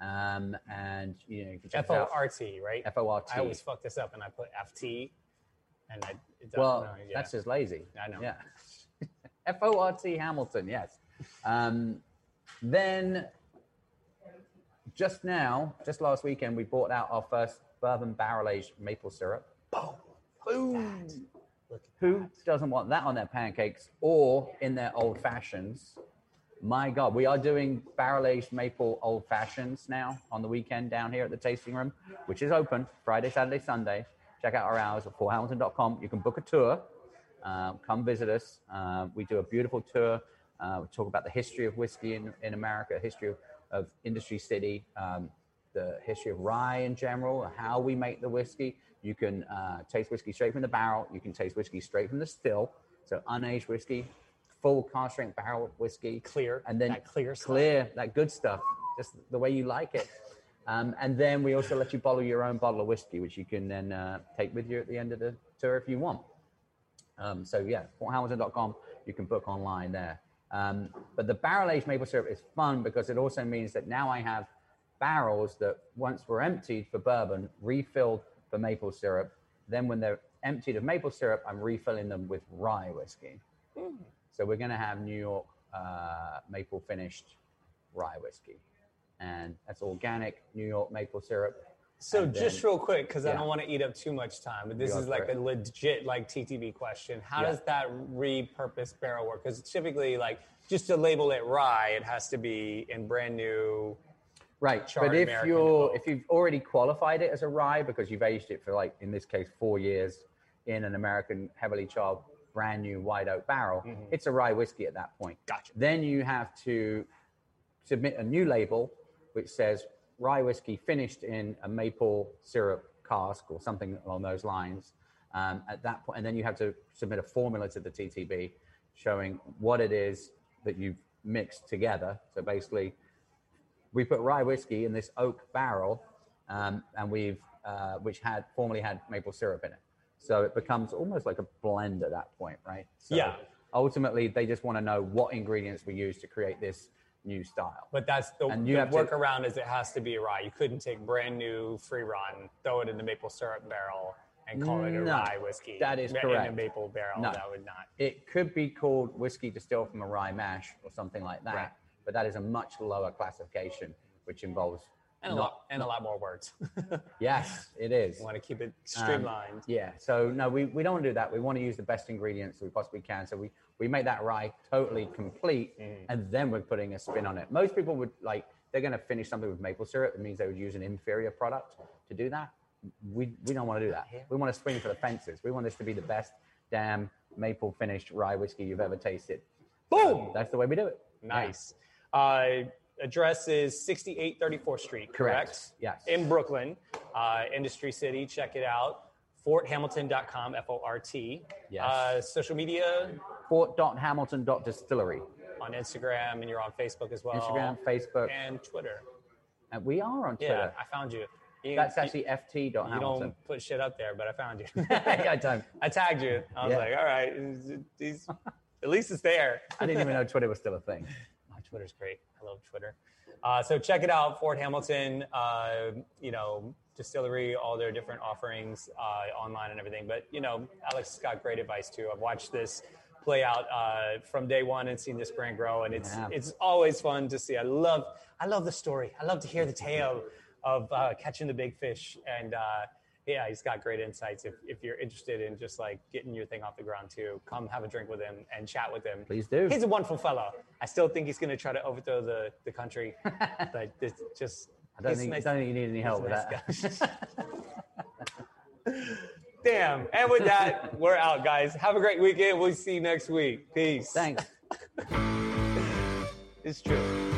[0.01, 2.11] Um, and you know, you can check F out.
[2.15, 2.83] R T, right?
[2.85, 3.27] F O R T.
[3.35, 5.13] I always fuck this up and I put F T,
[5.91, 6.11] and I.
[6.41, 7.13] It Well, know, yeah.
[7.15, 7.83] that's just lazy.
[8.01, 8.19] I know.
[8.23, 8.35] Yeah.
[9.47, 10.99] F O R T Hamilton, yes.
[11.45, 11.97] Um,
[12.63, 13.27] then
[14.95, 19.47] just now, just last weekend, we brought out our first bourbon barrel aged maple syrup.
[20.47, 21.27] Boom.
[22.01, 25.97] Who doesn't want that on their pancakes or in their old fashions?
[26.63, 31.13] My God, we are doing barrel aged maple old fashions now on the weekend down
[31.13, 31.93] here at the tasting room,
[32.27, 34.07] which is open Friday, Saturday, Sunday.
[34.43, 35.99] Check out our hours at forthamilton.com.
[36.01, 36.81] You can book a tour.
[37.45, 38.59] Uh, come visit us.
[38.73, 40.21] Uh, we do a beautiful tour.
[40.59, 43.37] Uh, we talk about the history of whiskey in, in America, history of,
[43.71, 45.31] of Industry City, um,
[45.75, 48.77] the history of rye in general, how we make the whiskey.
[49.03, 51.07] You can uh, taste whiskey straight from the barrel.
[51.13, 52.73] You can taste whiskey straight from the still.
[53.05, 54.07] So unaged whiskey,
[54.61, 57.47] full cask strength barrel whiskey, clear, and then that clear stuff.
[57.47, 58.61] clear, that good stuff,
[58.99, 60.09] just the way you like it.
[60.67, 63.47] Um, and then we also let you bottle your own bottle of whiskey, which you
[63.47, 66.21] can then uh, take with you at the end of the tour if you want.
[67.19, 68.75] Um, so yeah, forthamilton.com,
[69.07, 70.21] you can book online there.
[70.51, 74.11] Um, but the barrel aged maple syrup is fun because it also means that now
[74.11, 74.47] I have
[75.01, 79.33] barrels that once were emptied for bourbon, refilled for maple syrup.
[79.69, 83.41] Then when they're emptied of maple syrup, I'm refilling them with rye whiskey.
[84.33, 87.37] So we're going to have New York uh, maple finished
[87.95, 88.57] rye whiskey,
[89.21, 91.65] and that's organic New York maple syrup.
[92.01, 94.41] So And just then- real quick, because I don't want to eat up too much
[94.41, 95.37] time, but this is like it.
[95.37, 97.21] a legit like TTB question.
[97.25, 97.49] How Yeah.
[97.51, 99.43] does that repurposed barrel work?
[99.43, 100.39] Because typically, like
[100.69, 103.97] just to label it rye, it has to be in brand new.
[104.61, 108.25] Right, but if American you're if you've already qualified it as a rye because you've
[108.25, 110.25] aged it for like in this case four years
[110.67, 112.19] in an American heavily charred
[112.53, 115.39] brand new white oak barrel, it's a rye whiskey at that point.
[115.39, 115.57] Mm-hmm.
[115.57, 115.73] Gotcha.
[115.77, 117.05] Then you have to
[117.85, 118.91] submit a new label
[119.35, 119.85] which says
[120.19, 124.93] rye whiskey finished in a maple syrup cask or something along those lines.
[125.35, 128.53] Um, at that point, and then you have to submit a formula to the TTB
[128.95, 130.31] showing what it is
[130.65, 132.19] that you've mixed together.
[132.35, 132.95] So basically,
[133.93, 136.03] we put rye whiskey in this oak barrel,
[136.49, 139.79] um, and we've uh, which had formerly had maple syrup in it.
[140.19, 142.87] So it becomes almost like a blend at that point, right?
[142.97, 143.37] So Yeah.
[143.75, 146.89] Ultimately, they just want to know what ingredients we use to create this
[147.27, 147.89] new style.
[147.93, 150.41] But that's the, And the you to- workaround is it has to be rye.
[150.41, 154.15] You couldn't take brand new free run, throw it in the maple syrup barrel,
[154.51, 155.77] and call it a No, rye whiskey.
[155.81, 156.49] that is In correct.
[156.51, 157.33] a maple barrel, No.
[157.33, 157.89] that would not.
[157.99, 161.71] It could be called whiskey distilled from a rye mash or something like that, Right.
[162.09, 163.95] But that is a much lower classification,
[164.25, 164.83] which involves
[165.23, 166.55] And a not- lot and a lot more words.
[167.21, 168.19] Yes, it is.
[168.19, 169.61] You want to keep it Um, streamlined.
[169.67, 169.91] yeah.
[169.99, 171.31] So no, we, we don't want to do that.
[171.31, 173.27] We want to use the best ingredients we possibly can.
[173.27, 175.97] So we, we make that rye totally complete Mm.
[176.09, 177.51] and then we're putting a spin on it.
[177.51, 180.15] Most people would like, they're going to finish something with maple syrup.
[180.15, 181.77] It means they would use an inferior product
[182.09, 182.49] to do that.
[183.13, 184.07] We, we don't want to do that.
[184.31, 185.41] We want to swing for the fences.
[185.45, 186.33] We want this to be the best
[186.71, 189.43] damn maple finished rye whiskey you've ever tasted.
[189.91, 190.31] Boom!
[190.33, 190.99] That's the way we do it.
[191.23, 191.75] Nice.
[192.13, 192.65] Uh,
[193.03, 195.47] address is 6834th Street, correct?
[195.49, 195.73] Correct.
[195.81, 196.03] Yes.
[196.09, 196.77] In Brooklyn,
[197.15, 198.27] uh, Industry City.
[198.27, 199.05] Check it out.
[199.47, 201.43] FortHamilton.com, F O R T.
[201.71, 201.85] Yes.
[201.85, 203.11] Uh, social media
[203.49, 205.21] Fort.hamilton.distillery.
[205.61, 207.35] on Instagram, and you're on Facebook as well.
[207.35, 208.29] Instagram, Facebook.
[208.31, 209.03] and Twitter.
[209.73, 210.73] And we are on Yeah, Twitter.
[210.79, 211.25] I found you.
[211.65, 212.73] You- That's you- actually ft.
[212.75, 213.21] You Hamilton.
[213.29, 214.67] don't put shit up there, but I found you.
[214.91, 215.65] yeah, I don't.
[215.83, 216.43] I tagged you.
[216.57, 216.79] I was Yeah.
[216.79, 217.33] like, all right,
[218.83, 219.63] at least it's there.
[219.81, 221.07] I didn't even know Twitter was still a thing.
[221.69, 222.19] Twitter's great.
[222.41, 222.95] I love Twitter.
[223.43, 225.25] Uh, so check it out, Fort Hamilton.
[225.33, 230.07] Uh, you know, distillery, all their different offerings uh, online and everything.
[230.07, 232.09] But you know, Alex has got great advice too.
[232.13, 232.83] I've watched this
[233.23, 236.29] play out uh, from day one and seen this brand grow, and it's Yeah.
[236.33, 237.57] it's always fun to see.
[237.57, 238.05] I love
[238.41, 239.13] I love the story.
[239.21, 240.23] I love to hear the tale
[240.65, 242.59] of uh, catching the big fish, and uh,
[243.29, 244.45] yeah, he's got great insights.
[244.45, 247.69] If if you're interested in just like getting your thing off the ground too, come
[247.69, 249.19] have a drink with him and chat with him.
[249.27, 249.69] Please do.
[249.71, 250.51] He's a wonderful fellow.
[250.81, 253.15] I still think he's going to try to overthrow the the country,
[253.73, 254.71] but it's just.
[254.99, 257.29] I don't think, nice- don't think you need any help with nice that.
[259.65, 260.09] Damn.
[260.13, 261.75] And with that, we're out, guys.
[261.75, 262.59] Have a great weekend.
[262.59, 263.73] We'll see you next week.
[263.75, 264.11] Peace.
[264.13, 264.45] Thanks.
[266.65, 267.38] it's true.